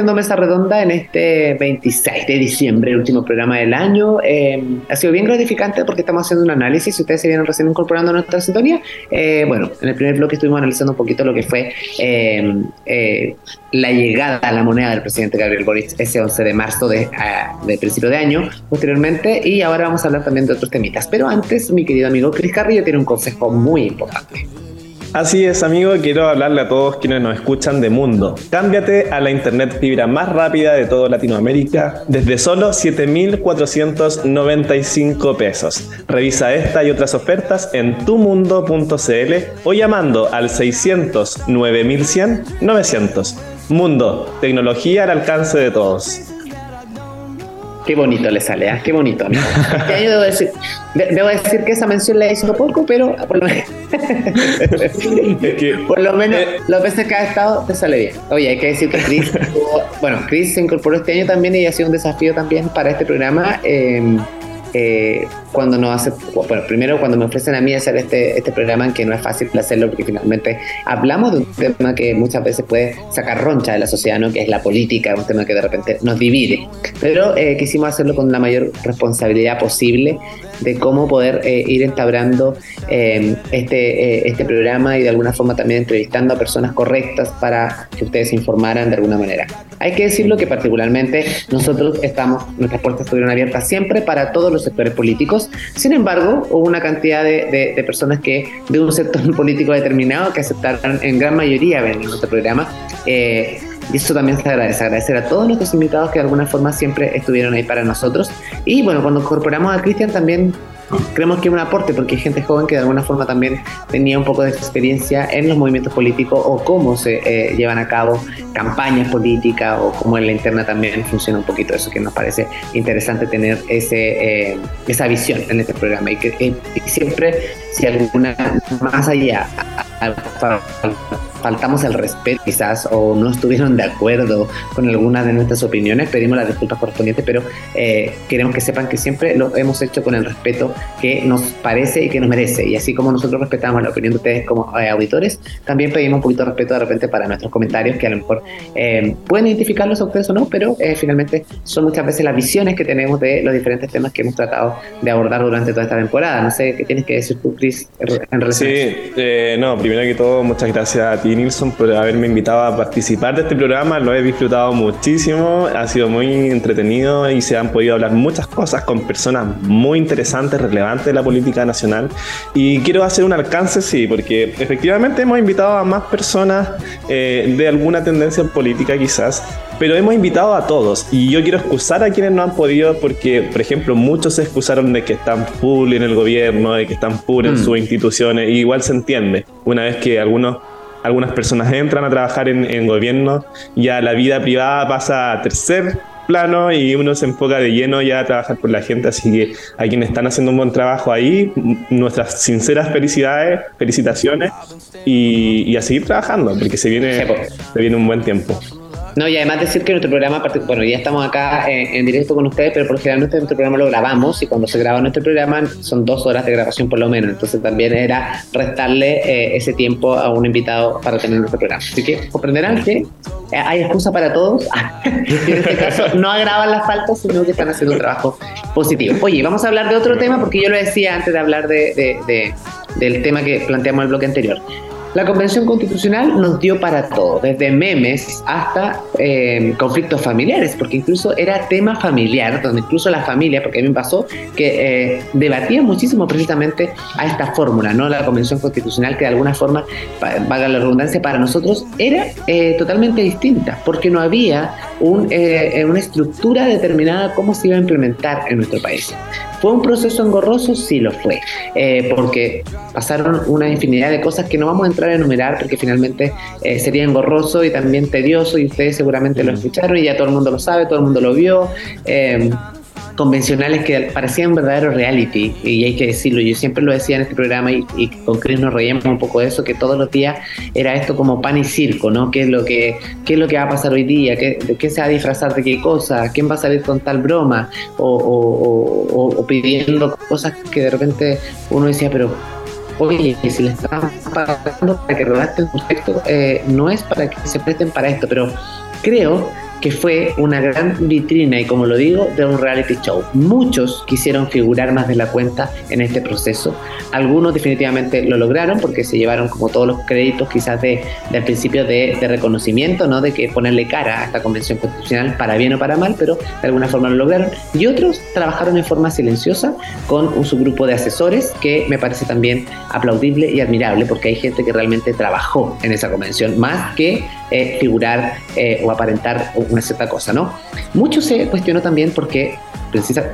Haciendo 0.05 0.15
mesa 0.15 0.35
redonda 0.35 0.83
en 0.83 0.91
este 0.91 1.55
26 1.55 2.27
de 2.27 2.37
diciembre, 2.37 2.91
el 2.91 2.97
último 2.97 3.25
programa 3.25 3.57
del 3.57 3.73
año. 3.73 4.17
Eh, 4.23 4.61
ha 4.87 4.95
sido 4.95 5.11
bien 5.11 5.25
gratificante 5.25 5.83
porque 5.83 6.01
estamos 6.01 6.27
haciendo 6.27 6.43
un 6.43 6.51
análisis. 6.51 6.95
Si 6.95 7.01
ustedes 7.01 7.21
se 7.21 7.27
vienen 7.27 7.45
recién 7.45 7.67
incorporando 7.67 8.11
a 8.11 8.13
nuestra 8.13 8.39
sintonía, 8.39 8.81
eh, 9.09 9.45
bueno, 9.47 9.71
en 9.81 9.89
el 9.89 9.95
primer 9.95 10.15
bloque 10.15 10.35
estuvimos 10.35 10.59
analizando 10.59 10.91
un 10.91 10.97
poquito 10.97 11.25
lo 11.25 11.33
que 11.33 11.41
fue 11.41 11.73
eh, 11.97 13.35
la 13.71 13.91
llegada 13.91 14.37
a 14.37 14.51
la 14.51 14.63
moneda 14.63 14.91
del 14.91 15.01
presidente 15.01 15.39
Gabriel 15.39 15.63
Boric 15.63 15.99
ese 15.99 16.21
11 16.21 16.43
de 16.43 16.53
marzo 16.53 16.87
de, 16.87 17.09
de 17.65 17.77
principio 17.79 18.09
de 18.09 18.17
año, 18.17 18.49
posteriormente. 18.69 19.41
Y 19.43 19.63
ahora 19.63 19.85
vamos 19.85 20.03
a 20.03 20.07
hablar 20.07 20.23
también 20.23 20.45
de 20.45 20.53
otros 20.53 20.69
temitas. 20.69 21.07
Pero 21.07 21.27
antes, 21.27 21.71
mi 21.71 21.83
querido 21.83 22.07
amigo 22.07 22.29
Cris 22.29 22.53
Carrillo 22.53 22.83
tiene 22.83 22.99
un 22.99 23.05
consejo 23.05 23.49
muy 23.49 23.83
importante. 23.83 24.45
Así 25.15 25.43
es, 25.45 25.63
amigo, 25.63 25.93
quiero 26.01 26.27
hablarle 26.27 26.59
a 26.59 26.67
todos 26.67 26.97
quienes 26.97 27.21
nos 27.21 27.35
escuchan 27.35 27.79
de 27.79 27.89
Mundo. 27.89 28.35
Cámbiate 28.49 29.11
a 29.11 29.21
la 29.21 29.31
internet 29.31 29.77
fibra 29.79 30.07
más 30.07 30.27
rápida 30.27 30.73
de 30.73 30.87
toda 30.87 31.07
Latinoamérica 31.07 32.03
desde 32.09 32.37
solo 32.37 32.71
7.495 32.71 35.37
pesos. 35.37 35.89
Revisa 36.09 36.53
esta 36.53 36.83
y 36.83 36.91
otras 36.91 37.13
ofertas 37.13 37.69
en 37.71 37.97
tumundo.cl 37.99 39.33
o 39.63 39.71
llamando 39.71 40.27
al 40.33 40.49
600 40.49 41.47
9100 41.47 42.43
900. 42.59 43.37
Mundo, 43.69 44.35
tecnología 44.41 45.05
al 45.05 45.11
alcance 45.11 45.57
de 45.57 45.71
todos. 45.71 46.34
Qué 47.85 47.95
bonito 47.95 48.31
le 48.31 48.41
sale, 48.41 48.67
¿eh? 48.67 48.81
qué 48.83 48.91
bonito. 48.91 49.27
Este 49.29 49.93
debo, 50.09 50.21
decir, 50.21 50.49
debo 50.95 51.27
decir 51.27 51.63
que 51.63 51.73
esa 51.73 51.85
mención 51.85 52.17
la 52.17 52.31
hizo 52.31 52.51
poco, 52.53 52.83
pero 52.85 53.15
por 53.27 53.37
lo, 53.37 53.47
por 55.87 55.99
lo 55.99 56.13
menos 56.13 56.39
eh, 56.39 56.47
las 56.67 56.81
veces 56.81 57.07
que 57.07 57.13
ha 57.13 57.25
estado 57.25 57.63
te 57.65 57.75
sale 57.75 57.97
bien. 57.97 58.15
Oye, 58.31 58.49
hay 58.49 58.57
que 58.57 58.67
decir 58.67 58.89
que 58.89 58.97
Chris, 58.97 59.31
bueno, 60.01 60.19
Chris 60.27 60.55
se 60.55 60.61
incorporó 60.61 60.97
este 60.97 61.13
año 61.13 61.27
también 61.27 61.55
y 61.55 61.67
ha 61.67 61.71
sido 61.71 61.89
un 61.89 61.93
desafío 61.93 62.33
también 62.33 62.69
para 62.69 62.89
este 62.89 63.05
programa. 63.05 63.59
Eh, 63.63 64.17
eh, 64.77 65.25
cuando 65.53 65.77
nos 65.77 65.95
hace, 65.95 66.11
bueno, 66.33 66.63
primero 66.67 66.99
cuando 66.99 67.15
me 67.15 67.23
ofrecen 67.23 67.55
a 67.55 67.61
mí 67.61 67.73
hacer 67.73 67.95
este, 67.95 68.37
este 68.37 68.51
programa, 68.51 68.93
que 68.93 69.05
no 69.05 69.15
es 69.15 69.21
fácil 69.21 69.49
hacerlo 69.57 69.87
porque 69.87 70.03
finalmente 70.03 70.59
hablamos 70.83 71.31
de 71.31 71.37
un 71.37 71.75
tema 71.77 71.95
que 71.95 72.13
muchas 72.13 72.43
veces 72.43 72.65
puede 72.65 72.93
sacar 73.09 73.41
roncha 73.41 73.71
de 73.71 73.79
la 73.79 73.87
sociedad, 73.87 74.19
¿no? 74.19 74.33
que 74.33 74.41
es 74.41 74.49
la 74.49 74.61
política, 74.61 75.15
un 75.15 75.25
tema 75.25 75.45
que 75.45 75.53
de 75.53 75.61
repente 75.61 75.97
nos 76.01 76.19
divide. 76.19 76.67
Pero 76.99 77.37
eh, 77.37 77.55
quisimos 77.57 77.87
hacerlo 77.87 78.15
con 78.15 78.29
la 78.29 78.37
mayor 78.37 78.69
responsabilidad 78.83 79.57
posible 79.59 80.19
de 80.61 80.77
cómo 80.79 81.07
poder 81.07 81.41
eh, 81.43 81.63
ir 81.67 81.83
entablando 81.83 82.55
este, 82.87 84.27
este 84.27 84.45
programa 84.45 84.97
y 84.97 85.03
de 85.03 85.09
alguna 85.09 85.33
forma 85.33 85.55
también 85.55 85.81
entrevistando 85.81 86.33
a 86.33 86.37
personas 86.37 86.73
correctas 86.73 87.29
para 87.39 87.89
que 87.97 88.05
ustedes 88.05 88.29
se 88.29 88.35
informaran 88.35 88.89
de 88.89 88.95
alguna 88.95 89.17
manera. 89.17 89.47
Hay 89.79 89.93
que 89.93 90.03
decirlo 90.03 90.37
que 90.37 90.47
particularmente 90.47 91.25
nosotros 91.51 91.99
estamos, 92.01 92.43
nuestras 92.57 92.81
puertas 92.81 93.05
estuvieron 93.05 93.29
abiertas 93.29 93.67
siempre 93.67 94.01
para 94.01 94.31
todos 94.31 94.51
los 94.51 94.63
sectores 94.63 94.93
políticos. 94.93 95.49
Sin 95.75 95.93
embargo, 95.93 96.47
hubo 96.49 96.65
una 96.65 96.81
cantidad 96.81 97.23
de, 97.23 97.83
personas 97.85 98.19
que 98.19 98.49
de 98.69 98.79
un 98.79 98.91
sector 98.91 99.35
político 99.35 99.73
determinado 99.73 100.33
que 100.33 100.41
aceptaron 100.41 100.99
en 101.01 101.19
gran 101.19 101.35
mayoría 101.35 101.81
venir 101.81 102.05
a 102.05 102.09
nuestro 102.09 102.29
programa. 102.29 102.67
Eh, 103.05 103.59
y 103.93 103.97
eso 103.97 104.13
también 104.13 104.41
se 104.41 104.49
agradece, 104.49 104.83
agradecer 104.83 105.17
a 105.17 105.27
todos 105.27 105.47
nuestros 105.47 105.73
invitados 105.73 106.11
que 106.11 106.19
de 106.19 106.25
alguna 106.25 106.45
forma 106.45 106.71
siempre 106.71 107.15
estuvieron 107.15 107.53
ahí 107.53 107.63
para 107.63 107.83
nosotros. 107.83 108.31
Y 108.65 108.83
bueno, 108.83 109.01
cuando 109.01 109.21
incorporamos 109.21 109.75
a 109.75 109.81
Cristian 109.81 110.11
también 110.11 110.53
creemos 111.13 111.39
que 111.39 111.47
es 111.47 111.53
un 111.53 111.59
aporte 111.59 111.93
porque 111.93 112.15
hay 112.15 112.21
gente 112.21 112.41
joven 112.41 112.67
que 112.67 112.75
de 112.75 112.81
alguna 112.81 113.01
forma 113.01 113.25
también 113.25 113.61
tenía 113.89 114.17
un 114.17 114.25
poco 114.25 114.43
de 114.43 114.49
experiencia 114.49 115.27
en 115.31 115.49
los 115.49 115.57
movimientos 115.57 115.93
políticos 115.93 116.39
o 116.43 116.63
cómo 116.63 116.95
se 116.95 117.21
eh, 117.25 117.55
llevan 117.55 117.77
a 117.77 117.87
cabo 117.87 118.21
campañas 118.53 119.09
políticas 119.09 119.79
o 119.81 119.91
cómo 119.91 120.17
en 120.17 120.27
la 120.27 120.31
interna 120.31 120.65
también 120.65 121.03
funciona 121.05 121.39
un 121.39 121.45
poquito 121.45 121.73
eso 121.73 121.89
que 121.89 121.99
nos 121.99 122.13
parece 122.13 122.47
interesante 122.73 123.27
tener 123.27 123.59
ese 123.69 124.51
eh, 124.51 124.57
esa 124.87 125.07
visión 125.07 125.41
en 125.49 125.59
este 125.59 125.73
programa 125.73 126.11
y 126.11 126.17
que 126.17 126.35
eh, 126.39 126.53
siempre 126.85 127.35
si 127.73 127.87
alguna 127.87 128.35
más 128.81 129.07
allá 129.07 129.47
faltamos 131.41 131.83
el 131.83 131.93
respeto 131.93 132.41
quizás 132.43 132.87
o 132.91 133.15
no 133.15 133.31
estuvieron 133.31 133.75
de 133.75 133.83
acuerdo 133.83 134.47
con 134.73 134.87
algunas 134.87 135.25
de 135.25 135.33
nuestras 135.33 135.63
opiniones, 135.63 136.09
pedimos 136.09 136.37
las 136.37 136.47
disculpas 136.47 136.79
correspondientes, 136.79 137.25
pero 137.25 137.41
eh, 137.73 138.13
queremos 138.29 138.53
que 138.53 138.61
sepan 138.61 138.87
que 138.87 138.97
siempre 138.97 139.35
lo 139.35 139.55
hemos 139.55 139.81
hecho 139.81 140.03
con 140.03 140.15
el 140.15 140.25
respeto 140.25 140.73
que 141.01 141.21
nos 141.21 141.41
parece 141.41 142.05
y 142.05 142.09
que 142.09 142.19
nos 142.19 142.29
merece. 142.29 142.67
Y 142.67 142.75
así 142.75 142.93
como 142.93 143.11
nosotros 143.11 143.41
respetamos 143.41 143.81
la 143.81 143.89
opinión 143.89 144.13
de 144.13 144.17
ustedes 144.17 144.45
como 144.45 144.77
eh, 144.79 144.89
auditores, 144.89 145.39
también 145.65 145.91
pedimos 145.91 146.17
un 146.17 146.21
poquito 146.21 146.43
de 146.43 146.49
respeto 146.49 146.73
de 146.75 146.79
repente 146.79 147.07
para 147.07 147.27
nuestros 147.27 147.51
comentarios, 147.51 147.97
que 147.97 148.07
a 148.07 148.09
lo 148.11 148.17
mejor 148.17 148.43
eh, 148.75 149.15
pueden 149.27 149.47
identificarlos 149.47 150.01
a 150.01 150.05
ustedes 150.05 150.29
o 150.29 150.33
no, 150.33 150.47
pero 150.47 150.77
finalmente 150.95 151.45
son 151.63 151.85
muchas 151.85 152.05
veces 152.05 152.23
las 152.23 152.35
visiones 152.35 152.75
que 152.75 152.85
tenemos 152.85 153.19
de 153.19 153.41
los 153.41 153.53
diferentes 153.53 153.91
temas 153.91 154.11
que 154.11 154.21
hemos 154.21 154.35
tratado 154.35 154.75
de 155.01 155.11
abordar 155.11 155.41
durante 155.41 155.71
toda 155.71 155.83
esta 155.83 155.97
temporada. 155.97 156.41
No 156.41 156.51
sé 156.51 156.75
qué 156.75 156.85
tienes 156.85 157.05
que 157.05 157.15
decir 157.15 157.37
tú, 157.41 157.55
Chris, 157.55 157.89
en 157.99 158.41
relación 158.41 158.69
Sí, 158.69 159.59
no, 159.59 159.77
primero 159.77 160.01
que 160.01 160.15
todo, 160.15 160.43
muchas 160.43 160.71
gracias 160.71 161.05
a 161.05 161.21
ti 161.21 161.34
Nilsson 161.35 161.71
por 161.71 161.91
haberme 161.93 162.27
invitado 162.27 162.61
a 162.61 162.75
participar 162.75 163.35
de 163.35 163.43
este 163.43 163.55
programa. 163.55 163.99
Lo 163.99 164.13
he 164.13 164.21
disfrutado 164.21 164.73
muchísimo, 164.73 165.67
ha 165.67 165.87
sido 165.87 166.09
muy 166.09 166.27
entretenido 166.49 167.29
y 167.29 167.41
se 167.41 167.57
han 167.57 167.71
podido 167.71 167.95
hablar 167.95 168.11
muchas 168.11 168.47
cosas 168.47 168.83
con 168.83 169.05
personas 169.05 169.61
muy 169.61 169.99
interesantes, 169.99 170.61
relevantes 170.61 171.05
de 171.05 171.13
la 171.13 171.23
política 171.23 171.65
nacional. 171.65 172.09
Y 172.53 172.79
quiero 172.79 173.03
hacer 173.03 173.23
un 173.25 173.33
alcance, 173.33 173.81
sí, 173.81 174.07
porque 174.07 174.55
efectivamente 174.57 175.21
hemos 175.21 175.37
invitado 175.39 175.77
a 175.77 175.83
más 175.83 176.03
personas 176.03 176.69
eh, 177.09 177.53
de 177.57 177.67
alguna 177.67 178.03
tendencia 178.03 178.43
política 178.43 178.97
quizás, 178.97 179.43
pero 179.77 179.95
hemos 179.95 180.13
invitado 180.13 180.55
a 180.55 180.67
todos 180.67 181.07
y 181.11 181.29
yo 181.29 181.43
quiero 181.43 181.57
excusar 181.57 182.03
a 182.03 182.09
quienes 182.09 182.31
no 182.31 182.43
han 182.43 182.55
podido 182.55 182.97
porque, 182.99 183.41
por 183.41 183.61
ejemplo, 183.61 183.95
muchos 183.95 184.35
se 184.35 184.43
excusaron 184.43 184.93
de 184.93 185.03
que 185.03 185.13
están 185.13 185.45
full 185.45 185.93
en 185.93 186.03
el 186.03 186.15
gobierno, 186.15 186.73
de 186.73 186.87
que 186.87 186.93
están 186.93 187.19
full 187.19 187.45
en 187.45 187.53
mm. 187.53 187.63
sus 187.63 187.77
instituciones, 187.77 188.49
y 188.49 188.59
igual 188.59 188.81
se 188.81 188.93
entiende. 188.93 189.45
Una 189.65 189.83
vez 189.83 189.97
que 189.97 190.19
algunos 190.19 190.57
algunas 191.05 191.31
personas 191.31 191.71
entran 191.71 192.03
a 192.03 192.09
trabajar 192.09 192.49
en, 192.49 192.65
en 192.65 192.87
gobierno, 192.87 193.45
ya 193.75 194.01
la 194.01 194.13
vida 194.13 194.41
privada 194.41 194.87
pasa 194.87 195.31
a 195.31 195.41
tercer 195.41 195.99
plano 196.25 196.71
y 196.71 196.95
uno 196.95 197.15
se 197.15 197.25
enfoca 197.25 197.59
de 197.59 197.71
lleno 197.71 198.01
ya 198.01 198.19
a 198.19 198.25
trabajar 198.25 198.57
por 198.57 198.69
la 198.69 198.81
gente, 198.81 199.07
así 199.07 199.31
que 199.31 199.53
a 199.77 199.87
quienes 199.87 200.09
están 200.09 200.27
haciendo 200.27 200.51
un 200.51 200.57
buen 200.57 200.71
trabajo 200.71 201.11
ahí, 201.11 201.51
nuestras 201.89 202.41
sinceras 202.41 202.91
felicidades, 202.91 203.61
felicitaciones 203.77 204.51
y, 205.05 205.75
a 205.75 205.81
seguir 205.81 206.05
trabajando, 206.05 206.57
porque 206.57 206.77
se 206.77 206.89
viene, 206.89 207.27
se 207.73 207.79
viene 207.79 207.95
un 207.95 208.07
buen 208.07 208.21
tiempo. 208.21 208.59
No, 209.15 209.29
y 209.29 209.37
además 209.37 209.61
decir 209.61 209.83
que 209.83 209.93
nuestro 209.93 210.09
programa, 210.09 210.43
bueno, 210.65 210.83
ya 210.83 210.97
estamos 210.97 211.25
acá 211.25 211.69
en, 211.69 212.05
directo 212.05 212.35
con 212.35 212.47
ustedes, 212.47 212.71
pero 212.73 212.85
por 212.85 212.99
generalmente 212.99 213.37
nuestro 213.37 213.55
programa 213.55 213.77
lo 213.77 213.85
grabamos 213.85 214.41
y 214.43 214.47
cuando 214.47 214.67
se 214.67 214.77
graba 214.77 214.99
nuestro 214.99 215.23
programa 215.23 215.63
son 215.79 216.03
dos 216.03 216.25
horas 216.25 216.45
de 216.45 216.51
grabación 216.51 216.89
por 216.89 216.99
lo 216.99 217.07
menos. 217.07 217.31
Entonces 217.31 217.61
también 217.61 217.93
era 217.93 218.43
restarle 218.51 219.21
eh, 219.23 219.55
ese 219.55 219.73
tiempo 219.73 220.15
a 220.15 220.29
un 220.29 220.45
invitado 220.45 220.99
para 221.01 221.17
tener 221.17 221.39
nuestro 221.39 221.59
programa. 221.59 221.81
Así 221.81 222.03
que 222.03 222.27
comprenderán 222.29 222.83
que 222.83 222.97
eh, 222.97 223.05
hay 223.55 223.83
excusa 223.83 224.11
para 224.11 224.33
todos. 224.33 224.67
en 225.05 225.25
este 225.29 225.77
caso 225.77 226.15
no 226.15 226.29
agravan 226.29 226.71
las 226.71 226.85
faltas, 226.85 227.19
sino 227.21 227.45
que 227.45 227.51
están 227.51 227.69
haciendo 227.69 227.93
un 227.93 227.99
trabajo 227.99 228.37
positivo. 228.73 229.15
Oye, 229.21 229.41
vamos 229.41 229.63
a 229.63 229.69
hablar 229.69 229.89
de 229.89 229.95
otro 229.95 230.17
tema 230.17 230.41
porque 230.41 230.61
yo 230.61 230.69
lo 230.69 230.75
decía 230.75 231.15
antes 231.15 231.33
de 231.33 231.39
hablar 231.39 231.69
de, 231.69 232.53
del 232.97 233.21
tema 233.21 233.43
que 233.43 233.63
planteamos 233.65 234.01
en 234.01 234.03
el 234.03 234.09
bloque 234.09 234.25
anterior. 234.25 234.59
La 235.15 235.25
Convención 235.25 235.65
Constitucional 235.65 236.41
nos 236.41 236.59
dio 236.59 236.77
para 236.77 237.07
todo, 237.07 237.39
desde 237.39 237.71
memes 237.71 238.43
hasta 238.45 238.99
eh, 239.17 239.73
conflictos 239.79 240.19
familiares, 240.21 240.75
porque 240.77 240.97
incluso 240.97 241.35
era 241.37 241.69
tema 241.69 241.95
familiar, 242.01 242.61
donde 242.61 242.81
incluso 242.81 243.09
la 243.09 243.23
familia, 243.23 243.63
porque 243.63 243.79
a 243.79 243.81
mí 243.81 243.87
me 243.87 243.93
pasó 243.93 244.27
que 244.57 245.13
eh, 245.13 245.23
debatía 245.31 245.81
muchísimo 245.81 246.27
precisamente 246.27 246.89
a 247.15 247.27
esta 247.27 247.53
fórmula, 247.53 247.93
¿no? 247.93 248.09
La 248.09 248.25
Convención 248.25 248.59
Constitucional, 248.59 249.17
que 249.17 249.23
de 249.23 249.29
alguna 249.29 249.53
forma, 249.53 249.85
valga 250.19 250.67
la 250.67 250.79
redundancia, 250.79 251.21
para 251.21 251.39
nosotros 251.39 251.85
era 251.97 252.25
eh, 252.47 252.75
totalmente 252.77 253.21
distinta, 253.21 253.79
porque 253.85 254.09
no 254.09 254.19
había 254.19 254.75
un, 254.99 255.27
una 255.27 255.99
estructura 255.99 256.65
determinada 256.65 257.33
cómo 257.35 257.55
se 257.55 257.69
iba 257.69 257.77
a 257.77 257.79
implementar 257.79 258.43
en 258.49 258.57
nuestro 258.57 258.81
país. 258.81 259.15
¿Fue 259.61 259.71
un 259.71 259.81
proceso 259.81 260.25
engorroso? 260.25 260.75
Sí 260.75 260.99
lo 260.99 261.11
fue, 261.11 261.39
eh, 261.75 262.11
porque 262.15 262.63
pasaron 262.93 263.41
una 263.47 263.69
infinidad 263.69 264.09
de 264.09 264.21
cosas 264.21 264.47
que 264.47 264.57
no 264.57 264.67
vamos 264.67 264.85
a 264.85 264.89
entrar 264.89 265.09
a 265.09 265.15
enumerar 265.15 265.59
porque 265.59 265.77
finalmente 265.77 266.33
eh, 266.61 266.79
sería 266.79 267.03
engorroso 267.03 267.63
y 267.63 267.71
también 267.71 268.09
tedioso 268.09 268.57
y 268.57 268.65
ustedes 268.65 268.97
seguramente 268.97 269.43
lo 269.43 269.51
mm. 269.51 269.55
escucharon 269.55 269.97
y 269.97 270.03
ya 270.03 270.15
todo 270.15 270.27
el 270.27 270.33
mundo 270.33 270.51
lo 270.51 270.59
sabe, 270.59 270.85
todo 270.85 270.99
el 270.99 271.05
mundo 271.05 271.21
lo 271.21 271.33
vio. 271.33 271.69
Eh, 272.05 272.49
convencionales 273.15 273.83
que 273.85 274.11
parecían 274.13 274.53
verdadero 274.53 274.91
reality, 274.91 275.55
y 275.63 275.83
hay 275.83 275.95
que 275.95 276.07
decirlo, 276.07 276.41
yo 276.41 276.55
siempre 276.55 276.83
lo 276.83 276.91
decía 276.91 277.15
en 277.17 277.23
este 277.23 277.35
programa 277.35 277.71
y, 277.71 277.85
con 278.25 278.39
Chris 278.39 278.59
nos 278.59 278.73
reíamos 278.73 279.05
un 279.05 279.17
poco 279.17 279.39
de 279.39 279.47
eso, 279.47 279.63
que 279.63 279.73
todos 279.73 279.97
los 279.97 280.11
días 280.11 280.37
era 280.73 280.93
esto 280.93 281.15
como 281.15 281.41
pan 281.41 281.57
y 281.57 281.63
circo, 281.63 282.11
¿no? 282.11 282.31
¿Qué 282.31 282.41
es 282.41 282.49
lo 282.49 282.65
que, 282.65 282.97
qué 283.25 283.33
es 283.33 283.39
lo 283.39 283.47
que 283.47 283.57
va 283.57 283.63
a 283.63 283.69
pasar 283.69 283.93
hoy 283.93 284.03
día? 284.03 284.35
¿Qué, 284.35 284.57
qué 284.77 284.89
se 284.89 285.01
va 285.01 285.07
a 285.07 285.09
disfrazar 285.09 285.55
de 285.55 285.63
qué 285.63 285.81
cosa? 285.81 286.31
¿Quién 286.31 286.49
va 286.49 286.55
a 286.55 286.57
salir 286.57 286.81
con 286.81 286.99
tal 286.99 287.21
broma? 287.21 287.69
O, 287.97 288.15
o, 288.15 289.15
o, 289.15 289.41
o 289.41 289.47
pidiendo 289.47 290.17
cosas 290.29 290.53
que 290.71 290.81
de 290.81 290.89
repente 290.89 291.39
uno 291.69 291.87
decía, 291.87 292.09
pero 292.09 292.31
oye, 292.99 293.35
si 293.49 293.63
le 293.63 293.71
están 293.71 294.11
pagando 294.33 294.97
para 294.97 295.17
que 295.17 295.25
redacten 295.25 295.69
un 295.73 295.87
texto, 295.87 296.21
eh, 296.25 296.63
no 296.67 296.89
es 296.89 297.03
para 297.03 297.29
que 297.29 297.37
se 297.47 297.59
presten 297.59 297.91
para 297.91 298.09
esto, 298.09 298.27
pero 298.27 298.51
creo 299.01 299.49
que 299.81 299.91
fue 299.91 300.33
una 300.37 300.59
gran 300.61 301.07
vitrina 301.07 301.59
y 301.59 301.65
como 301.65 301.85
lo 301.85 301.95
digo, 301.95 302.27
de 302.35 302.45
un 302.45 302.59
reality 302.59 302.97
show. 303.01 303.23
Muchos 303.33 304.03
quisieron 304.07 304.47
figurar 304.49 304.91
más 304.91 305.07
de 305.07 305.15
la 305.15 305.27
cuenta 305.27 305.71
en 305.89 306.01
este 306.01 306.21
proceso. 306.21 306.75
Algunos 307.11 307.53
definitivamente 307.53 308.23
lo 308.23 308.37
lograron 308.37 308.79
porque 308.79 309.03
se 309.03 309.17
llevaron 309.17 309.47
como 309.47 309.69
todos 309.69 309.87
los 309.87 309.99
créditos 310.01 310.49
quizás 310.49 310.81
de, 310.81 311.03
del 311.31 311.43
principio 311.43 311.85
de, 311.85 312.17
reconocimiento, 312.25 313.07
¿no? 313.07 313.21
De 313.21 313.31
que 313.31 313.49
ponerle 313.49 313.87
cara 313.87 314.21
a 314.21 314.25
esta 314.25 314.41
convención 314.41 314.79
constitucional 314.79 315.35
para 315.37 315.57
bien 315.57 315.73
o 315.73 315.79
para 315.79 315.95
mal, 315.95 316.15
pero 316.17 316.35
de 316.35 316.67
alguna 316.67 316.87
forma 316.87 317.09
lo 317.09 317.15
lograron. 317.15 317.49
Y 317.73 317.85
otros 317.85 318.19
trabajaron 318.33 318.77
en 318.77 318.85
forma 318.85 319.11
silenciosa 319.11 319.75
con 320.07 320.27
un 320.35 320.43
subgrupo 320.43 320.87
de 320.87 320.93
asesores 320.93 321.51
que 321.61 321.85
me 321.87 321.99
parece 321.99 322.25
también 322.25 322.65
aplaudible 322.89 323.51
y 323.51 323.61
admirable 323.61 324.05
porque 324.05 324.29
hay 324.29 324.35
gente 324.35 324.63
que 324.63 324.73
realmente 324.73 325.13
trabajó 325.13 325.77
en 325.83 325.91
esa 325.91 326.09
convención 326.09 326.59
más 326.59 326.95
que 326.95 327.23
eh, 327.51 327.77
figurar 327.79 328.37
eh, 328.55 328.81
o 328.83 328.91
aparentar 328.91 329.51
una 329.69 329.81
cierta 329.81 330.09
cosa, 330.09 330.33
¿no? 330.33 330.53
Mucho 330.93 331.21
se 331.21 331.47
cuestionó 331.47 331.81
también 331.81 332.11
porque 332.11 332.57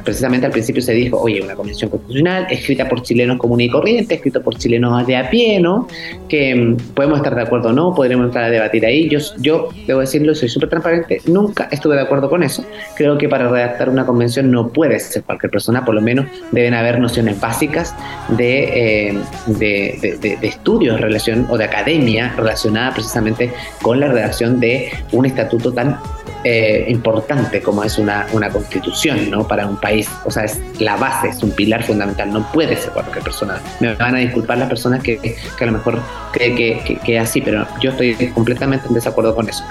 precisamente 0.04 0.46
al 0.46 0.52
principio 0.52 0.82
se 0.82 0.94
dijo, 0.94 1.20
oye, 1.20 1.42
una 1.42 1.56
convención 1.56 1.90
constitucional 1.90 2.48
escrita 2.50 2.88
por 2.88 3.02
chilenos 3.02 3.38
comunes 3.38 3.68
y 3.68 3.70
corrientes, 3.70 4.18
escrito 4.18 4.42
por 4.42 4.56
chilenos 4.58 5.06
de 5.06 5.18
a 5.18 5.30
pie, 5.30 5.60
¿no? 5.60 5.88
Que 6.28 6.56
mm, 6.56 6.78
podemos 6.94 7.18
estar 7.18 7.36
de 7.36 7.42
acuerdo 7.42 7.70
o 7.70 7.74
no, 7.74 7.94
podremos 7.94 8.26
entrar 8.26 8.46
a 8.46 8.50
debatir 8.50 8.86
ahí. 8.86 9.10
Yo, 9.10 9.20
yo 9.40 9.70
debo 9.88 10.00
decirlo, 10.00 10.34
soy 10.36 10.50
súper 10.50 10.70
transparente, 10.70 11.22
nunca 11.26 11.68
estuve 11.72 11.96
de 11.96 12.02
acuerdo 12.02 12.30
con 12.30 12.44
eso. 12.44 12.66
Creo 12.96 13.18
que 13.18 13.28
para 13.28 13.50
redactar 13.50 13.90
una 13.90 14.06
convención 14.06 14.52
no 14.52 14.70
puede 14.70 15.00
ser 15.00 15.24
cualquier 15.24 15.52
persona, 15.52 15.84
por 15.84 15.96
lo 15.96 16.02
menos 16.02 16.26
deben 16.52 16.74
haber 16.74 17.00
nociones 17.00 17.40
básicas 17.40 17.96
de, 18.30 19.10
eh, 19.10 19.18
de, 19.48 20.18
de, 20.22 20.38
de 20.38 20.48
estudios 20.48 21.00
relación, 21.00 21.48
o 21.50 21.58
de 21.58 21.66
academia 21.66 22.34
relacionada 22.38 22.94
precisamente 22.94 23.52
con 23.82 24.00
la 24.00 24.08
redacción 24.08 24.60
de 24.60 24.92
un 25.12 25.26
estatuto 25.26 25.74
tan 25.74 25.98
eh, 26.44 26.86
importante 26.88 27.62
como 27.62 27.84
es 27.84 27.98
una, 27.98 28.28
una 28.34 28.50
constitución 28.50 29.30
¿no? 29.30 29.48
para 29.48 29.68
un 29.68 29.78
país. 29.78 30.10
O 30.26 30.32
sea, 30.32 30.46
es 30.46 30.60
la 30.80 30.96
base, 30.98 31.30
es 31.30 31.44
un 31.44 31.52
pilar 31.52 31.84
fundamental. 31.84 32.32
No 32.32 32.50
puede 32.52 32.76
ser 32.76 32.92
cualquier 32.92 33.24
persona. 33.24 33.62
Me 33.80 33.94
van 33.96 34.16
a 34.16 34.20
disculpar 34.20 34.58
las 34.58 34.70
personas 34.70 35.04
que, 35.04 35.18
que 35.20 35.64
a 35.64 35.66
lo 35.66 35.74
mejor 35.74 36.00
creen 36.32 36.56
que, 36.56 37.00
que, 37.04 37.20
así, 37.20 37.42
pero 37.42 37.68
yo 37.82 37.92
estoy 37.92 38.16
completamente 38.34 38.88
en 38.88 38.94
desacuerdo 38.94 39.36
con 39.36 39.50
eso. 39.50 39.64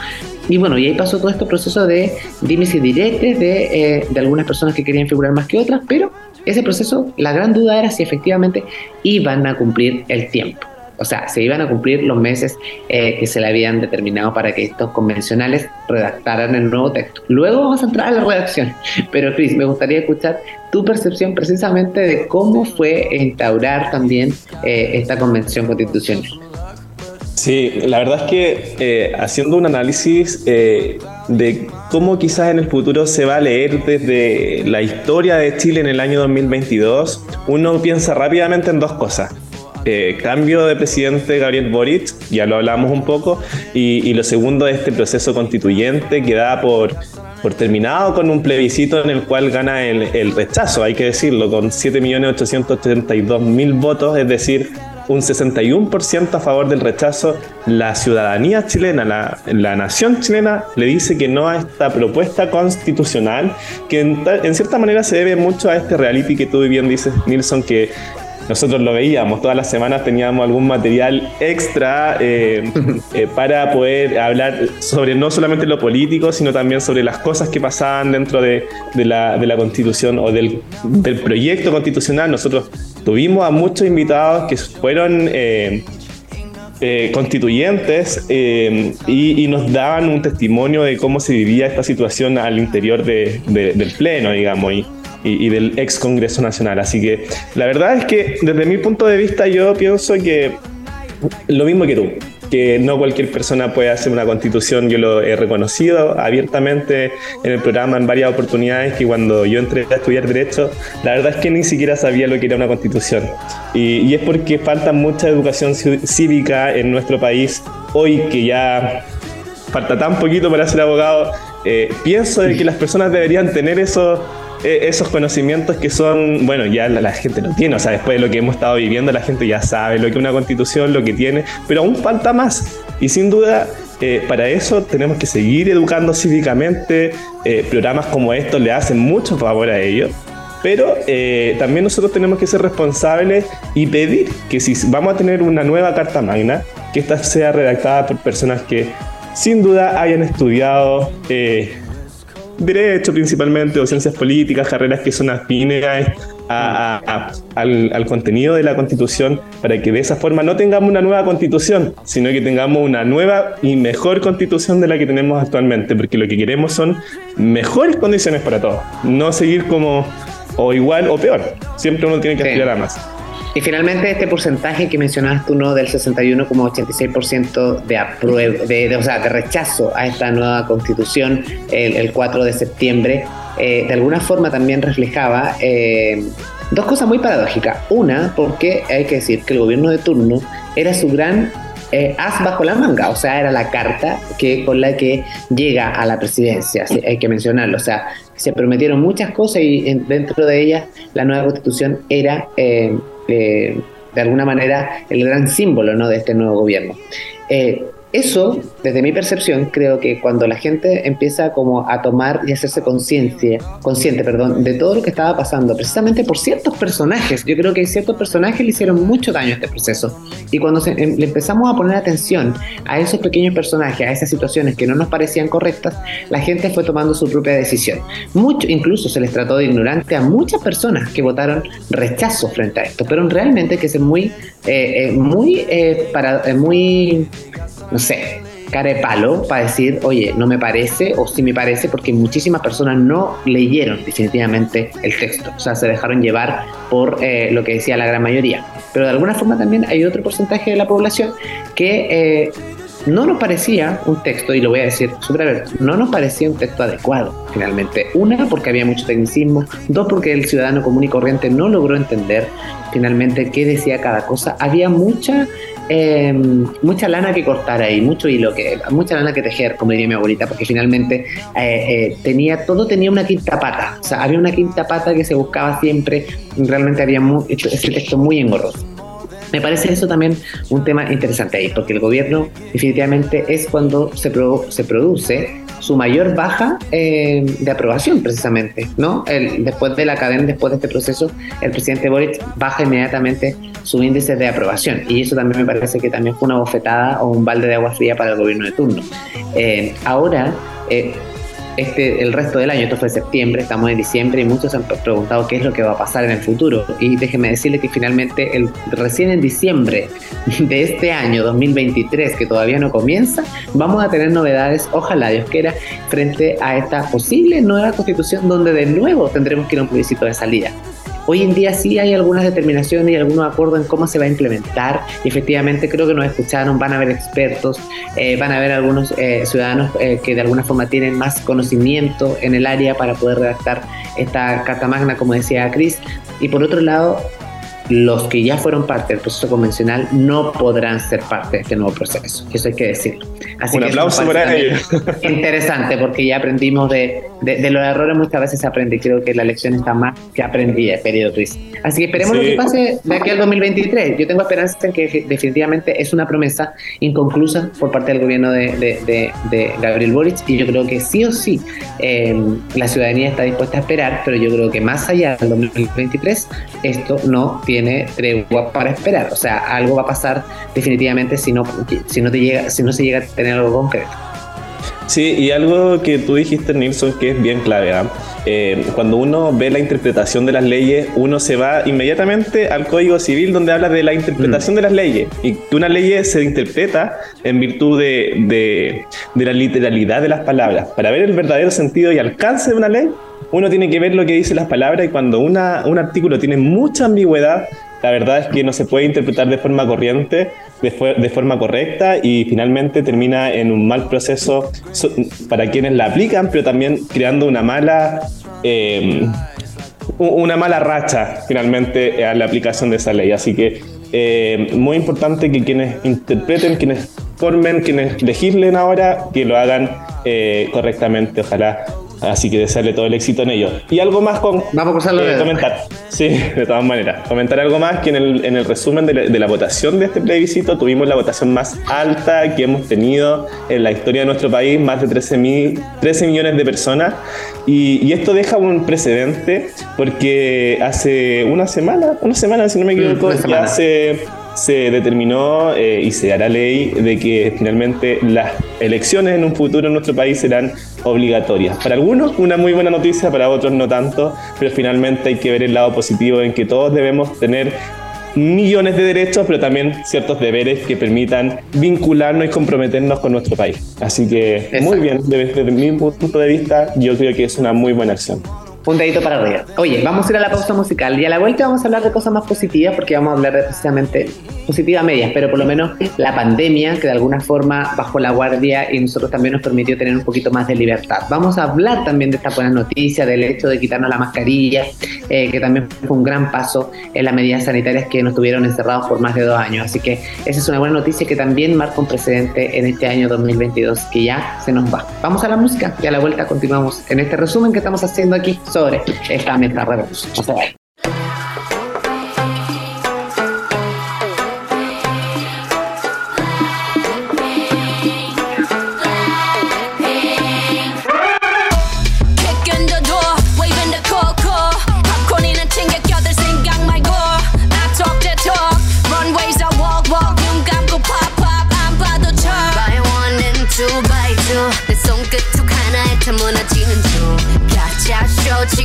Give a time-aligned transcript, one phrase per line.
[0.49, 4.21] Y bueno, y ahí pasó todo este proceso de dimes y diretes de, eh, de
[4.21, 6.13] algunas personas que querían figurar más que otras, pero
[6.47, 8.65] ese proceso, la gran duda era si efectivamente
[9.03, 10.70] iban a cumplir el tiempo.
[11.01, 12.59] O sea, se iban a cumplir los meses
[12.91, 17.23] eh, que se le habían determinado para que estos convencionales redactaran el nuevo texto.
[17.29, 18.75] Luego vamos a entrar a la redacción.
[19.11, 20.39] Pero Cris, me gustaría escuchar
[20.71, 26.31] tu percepción precisamente de cómo fue instaurar también eh, esta convención constitucional.
[27.35, 33.07] Sí, la verdad es que eh, haciendo un análisis de cómo quizás en el futuro
[33.07, 38.13] se va a leer desde la historia de Chile en el año 2022, uno piensa
[38.13, 39.35] rápidamente en dos cosas.
[39.85, 44.79] Eh, cambio de presidente Gabriel Boric, ya lo hablamos un poco, y, lo segundo es
[44.79, 46.95] este proceso constituyente que da por,
[47.43, 51.51] por terminado con un plebiscito en el cual gana el, el rechazo, hay que decirlo,
[51.51, 54.71] con 7.832.000 votos, es decir,
[55.11, 57.37] un 61% a favor del rechazo.
[57.67, 63.53] La ciudadanía chilena, la, la, nación chilena, le dice que no a esta propuesta constitucional,
[63.89, 67.13] que en, en, cierta manera se debe mucho a este reality que tú bien dices,
[67.27, 67.91] Nilsson, que
[68.51, 72.65] nosotros lo veíamos, todas las semanas teníamos algún material extra eh,
[73.15, 77.61] eh, para poder hablar sobre no solamente lo político, sino también sobre las cosas que
[77.61, 80.63] pasaban dentro de, la, constitución o del,
[81.23, 82.29] proyecto constitucional.
[82.29, 82.73] Nosotros
[83.05, 85.31] tuvimos a muchos invitados que fueron...
[85.33, 85.85] Eh,
[87.13, 93.93] constituyentes y, nos daban un testimonio de cómo se vivía esta situación al interior del
[93.99, 94.73] pleno, digamos.
[94.73, 94.87] Y,
[95.25, 96.79] y, del ex Congreso Nacional.
[96.79, 100.53] Así que la verdad es que desde mi punto de vista yo pienso que
[101.49, 102.11] lo mismo que tú,
[102.51, 107.13] que no cualquier persona puede hacer una constitución, yo lo he reconocido abiertamente
[107.45, 110.71] en el programa en varias oportunidades, que cuando yo entré a estudiar Derecho,
[111.05, 113.25] la verdad es que ni siquiera sabía lo que era una constitución.
[113.75, 117.63] Y, y es porque falta mucha educación cívica en nuestro país
[117.93, 119.05] hoy que ya
[119.71, 121.33] falta tan poquito para ser abogado.
[121.65, 124.25] Eh, pienso de que las personas deberían tener eso
[124.63, 128.27] eh, esos conocimientos que son, bueno, ya la, gente lo tiene, o sea, después de
[128.27, 131.15] lo que hemos estado viviendo, la gente ya sabe lo que una constitución, lo que
[131.15, 132.81] tiene, pero aún falta más.
[133.01, 133.67] Y sin duda,
[134.03, 137.13] eh, para eso tenemos que seguir educando cívicamente,
[137.45, 140.11] eh, programas como estos le hacen mucho favor a ellos.
[140.63, 140.95] Pero
[141.59, 145.95] también nosotros tenemos que ser responsables y pedir que si vamos a tener una nueva
[145.95, 148.91] Carta Magna, que esta sea redactada por personas que
[149.35, 151.11] sin duda hayan estudiado
[152.61, 155.85] derecho principalmente o ciencias políticas, carreras que son afines
[156.49, 161.95] al, contenido de la constitución para que de esa forma no tengamos una nueva constitución,
[162.05, 166.29] sino que tengamos una nueva y mejor constitución de la que tenemos actualmente, porque lo
[166.29, 166.97] que queremos son
[167.37, 170.07] mejores condiciones para todos, no seguir como
[170.57, 171.41] o igual o peor,
[171.77, 173.20] siempre uno tiene que aspirar a más.
[173.55, 175.75] Y finalmente este porcentaje que mencionabas tú, ¿no?
[175.75, 182.45] Del 61,86% de apruebo, de, o sea, de rechazo a esta nueva constitución el, 4
[182.45, 183.25] de septiembre,
[183.59, 186.23] eh, de alguna forma también reflejaba eh,
[186.71, 187.79] dos cosas muy paradójicas.
[187.91, 190.41] Una, porque hay que decir que el gobierno de turno
[190.77, 191.51] era su gran
[191.93, 195.91] eh, as bajo la manga, o sea, era la carta que, con la que llega
[195.91, 200.63] a la presidencia, hay que mencionarlo, o sea, se prometieron muchas cosas y dentro de
[200.63, 200.85] ellas
[201.15, 202.97] la nueva constitución era eh,
[203.27, 206.09] de alguna manera el gran símbolo ¿no?
[206.09, 206.97] de este nuevo gobierno.
[207.49, 212.53] Eh, eso, desde mi percepción, creo que cuando la gente empieza como a tomar y
[212.53, 217.57] hacerse conciencia, consciente, perdón, de todo lo que estaba pasando, precisamente por ciertos personajes, yo
[217.57, 220.19] creo que ciertos personajes le hicieron mucho daño a este proceso.
[220.51, 222.55] Y cuando em, le empezamos a poner atención
[222.85, 225.97] a esos pequeños personajes, a esas situaciones que no nos parecían correctas,
[226.31, 228.01] la gente fue tomando su propia decisión.
[228.35, 232.83] Mucho, incluso se les trató de ignorante a muchas personas que votaron rechazo frente a
[232.85, 234.33] esto, pero realmente que ser muy,
[234.67, 237.29] eh, eh, muy, eh, para, muy
[237.91, 241.89] no sé, cara de palo para decir, oye, no me parece o sí me parece,
[241.89, 247.51] porque muchísimas personas no leyeron definitivamente el texto, o sea, se dejaron llevar por eh,
[247.53, 248.65] lo que decía la gran mayoría.
[248.93, 251.33] Pero de alguna forma también hay otro porcentaje de la población
[251.75, 252.51] que eh,
[253.07, 256.51] no nos parecía un texto, y lo voy a decir súper abierto, no nos parecía
[256.51, 258.07] un texto adecuado, finalmente.
[258.15, 262.49] Una, porque había mucho tecnicismo, dos, porque el ciudadano común y corriente no logró entender
[262.93, 264.57] finalmente qué decía cada cosa.
[264.59, 265.47] Había mucha
[265.93, 266.33] eh,
[266.83, 270.15] mucha lana que cortar ahí, mucho hilo que, mucha lana que tejer, como diría mi
[270.15, 271.27] abuelita, porque finalmente
[271.57, 275.25] eh, eh, tenía, todo tenía una quinta pata, o sea, había una quinta pata que
[275.25, 276.27] se buscaba siempre,
[276.57, 278.79] realmente había hecho ese texto muy engorroso.
[279.53, 280.37] Me parece eso también
[280.69, 284.33] un tema interesante ahí, porque el gobierno definitivamente es cuando se,
[284.69, 289.25] se produce su mayor baja eh, de aprobación, precisamente, ¿no?
[289.27, 294.03] El, después de la cadena, después de este proceso, el presidente Boric baja inmediatamente su
[294.03, 297.45] índice de aprobación y eso también me parece que también fue una bofetada o un
[297.45, 299.03] balde de agua fría para el gobierno de turno.
[299.55, 300.53] Eh, ahora,
[300.91, 301.15] eh,
[301.77, 305.47] este, el resto del año, esto fue septiembre, estamos en diciembre y muchos han preguntado
[305.47, 306.85] qué es lo que va a pasar en el futuro.
[306.99, 310.09] Y déjenme decirle que finalmente, el, recién en diciembre
[310.59, 313.43] de este año 2023, que todavía no comienza,
[313.75, 315.75] vamos a tener novedades, ojalá Dios quiera,
[316.09, 320.25] frente a esta posible nueva constitución donde de nuevo tendremos que ir a un plebiscito
[320.25, 320.73] de salida.
[321.33, 324.29] Hoy en día sí hay algunas determinaciones y algunos acuerdos en cómo se va a
[324.29, 325.03] implementar.
[325.23, 327.79] Y efectivamente creo que nos escucharon, van a haber expertos,
[328.17, 332.37] eh, van a haber algunos eh, ciudadanos eh, que de alguna forma tienen más conocimiento
[332.41, 333.81] en el área para poder redactar
[334.19, 336.01] esta Carta Magna, como decía Cris.
[336.41, 337.21] Y por otro lado,
[337.91, 341.93] los que ya fueron parte del proceso convencional no podrán ser parte de este nuevo
[341.93, 342.47] proceso.
[342.53, 343.27] Eso hay que decirlo.
[343.61, 344.89] Así Un aplauso para ellos.
[345.23, 348.99] Interesante, porque ya aprendimos de, de, los errores, muchas veces se aprende.
[348.99, 351.59] Creo que la lección está más que aprendida, periodo Cris.
[351.83, 354.19] Así que esperemos lo que pase de aquí al 2023.
[354.19, 359.33] Yo tengo esperanza en que definitivamente es una promesa inconclusa por parte del gobierno de,
[359.51, 361.61] de Gabriel Boric y yo creo que sí o sí
[361.99, 362.35] eh,
[362.75, 366.49] la ciudadanía está dispuesta a esperar, pero yo creo que más allá del 2023
[366.83, 369.29] esto no tiene tiene tregua para esperar.
[369.33, 371.65] O sea, algo va a pasar definitivamente si no,
[372.07, 374.11] si no, te llega, si no se llega a tener algo concreto.
[375.11, 377.93] Sí, y algo que tú dijiste, Nilsson, que es bien clave.
[377.93, 378.05] ¿ah?
[378.47, 383.19] Eh, cuando uno ve la interpretación de las leyes, uno se va inmediatamente al Código
[383.19, 384.77] Civil donde habla de la interpretación mm.
[384.77, 385.29] de las leyes.
[385.43, 389.05] Y que una ley se interpreta en virtud de, de,
[389.35, 390.87] de la literalidad de las palabras.
[390.95, 393.09] Para ver el verdadero sentido y alcance de una ley,
[393.51, 396.57] uno tiene que ver lo que dicen las palabras y cuando una, un artículo tiene
[396.57, 397.65] mucha ambigüedad,
[398.03, 400.51] la verdad es que no se puede interpretar de forma corriente,
[400.83, 404.73] de, forma correcta y finalmente termina en un mal proceso
[405.49, 408.21] para quienes la aplican, pero también creando una mala,
[408.63, 409.27] eh,
[410.19, 413.33] una mala racha finalmente a la aplicación de esa ley.
[413.33, 413.83] Así que
[414.13, 419.91] eh, muy importante que quienes interpreten, quienes formen, quienes legislen ahora, que lo hagan
[420.25, 421.43] eh, correctamente.
[421.43, 421.85] Ojalá
[422.21, 423.71] Así que desearle todo el éxito en ello.
[423.91, 425.85] Y algo más con Vamos a eh, comentar.
[426.09, 427.27] Sí, de todas maneras.
[427.29, 430.79] Comentar algo más que en el, en el resumen de la, votación de este plebiscito
[430.79, 435.01] tuvimos la votación más alta que hemos tenido en la historia de nuestro país, más
[435.01, 437.15] de 13, 13 millones de personas.
[437.67, 442.93] Y, y, esto deja un precedente porque hace una semana, una semana si no me
[442.93, 444.21] equivoco, ya se
[444.61, 449.87] se determinó eh, y se hará ley de que finalmente las elecciones en un futuro
[449.87, 450.73] en nuestro país serán
[451.05, 451.79] obligatorias.
[451.83, 455.63] Para algunos una muy buena noticia, para otros no tanto, pero finalmente hay que ver
[455.63, 457.73] el lado positivo en que todos debemos tener
[458.35, 463.97] millones de derechos, pero también ciertos deberes que permitan vincularnos y comprometernos con nuestro país.
[464.01, 467.93] Así que muy bien, desde mi punto de vista, yo creo que es una muy
[467.93, 468.43] buena acción
[468.87, 469.65] un dedito para arriba.
[469.77, 472.03] Oye, vamos a ir a la pausa musical y a la vuelta vamos a hablar
[472.03, 474.31] de cosas más positivas porque vamos a hablar de precisamente
[474.67, 478.93] positivas medias, pero por lo menos la pandemia que de alguna forma bajó la guardia
[478.93, 481.25] y nosotros también nos permitió tener un poquito más de libertad.
[481.29, 484.85] Vamos a hablar también de esta buena noticia, del hecho de quitarnos la mascarilla,
[485.29, 489.07] eh, que también fue un gran paso en las medidas sanitarias que nos tuvieron encerrados
[489.07, 489.85] por más de dos años.
[489.85, 493.29] Así que esa es una buena noticia que también marca un precedente en este año
[493.29, 495.07] 2022 que ya se nos va.
[495.23, 498.37] Vamos a la música y a la vuelta continuamos en este resumen que estamos haciendo
[498.37, 500.80] aquí sobre esta meta revolución.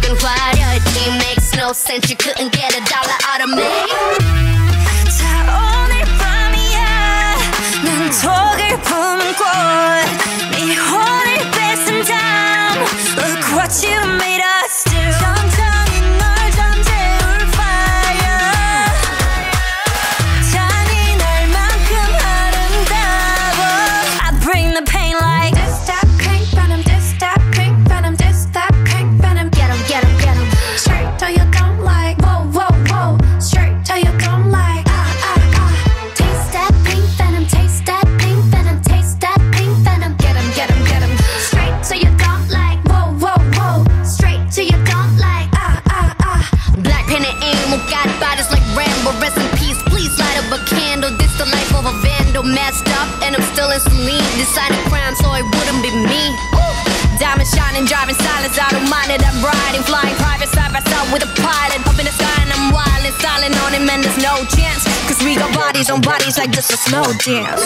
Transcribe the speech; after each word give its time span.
then 0.06 0.16
why 0.18 0.52
did 0.54 1.06
you 1.06 1.12
make 1.18 1.40
no 1.56 1.74
sense? 1.74 2.10
You 2.10 2.16
couldn't 2.16 2.52
get 2.52 2.74
a 2.76 2.84
dollar 2.86 3.18
out 3.26 3.42
of 3.42 3.50
me. 3.50 4.25
I 58.58 58.70
don't 58.72 58.90
mind 58.90 59.12
it, 59.12 59.22
I'm 59.22 59.44
riding, 59.44 59.84
flying 59.84 60.16
private 60.16 60.50
side 60.50 60.72
by 60.72 60.80
side 60.80 61.12
with 61.12 61.24
a 61.24 61.32
pilot. 61.42 61.84
Up 61.88 62.00
in 62.00 62.06
the 62.06 62.16
sky 62.16 62.40
and 62.42 62.52
I'm 62.52 62.72
wild 62.72 63.04
and 63.04 63.16
styling 63.20 63.54
on 63.68 63.74
him, 63.74 63.90
and 63.90 64.04
there's 64.04 64.22
no 64.24 64.44
chance. 64.56 64.88
Cause 65.08 65.20
we 65.24 65.36
got 65.36 65.54
bodies 65.54 65.90
on 65.90 66.02
bodies 66.02 66.38
like 66.38 66.52
this 66.52 66.70
a 66.72 66.78
snow 66.78 67.04
dance. 67.20 67.64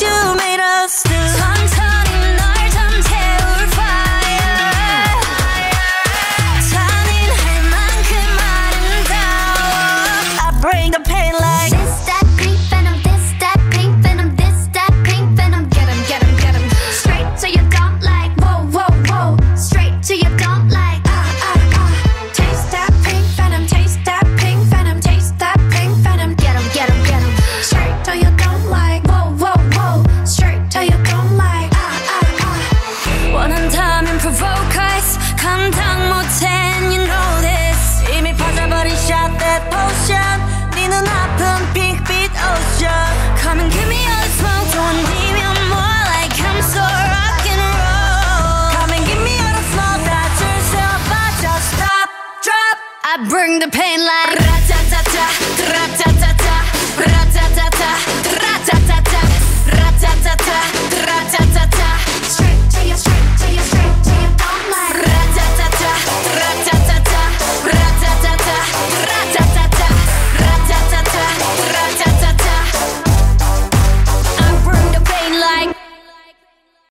you 0.00 0.34
made 0.36 0.60
us. 0.60 1.03
the 53.60 53.68
pain 53.68 54.00
like 54.04 54.53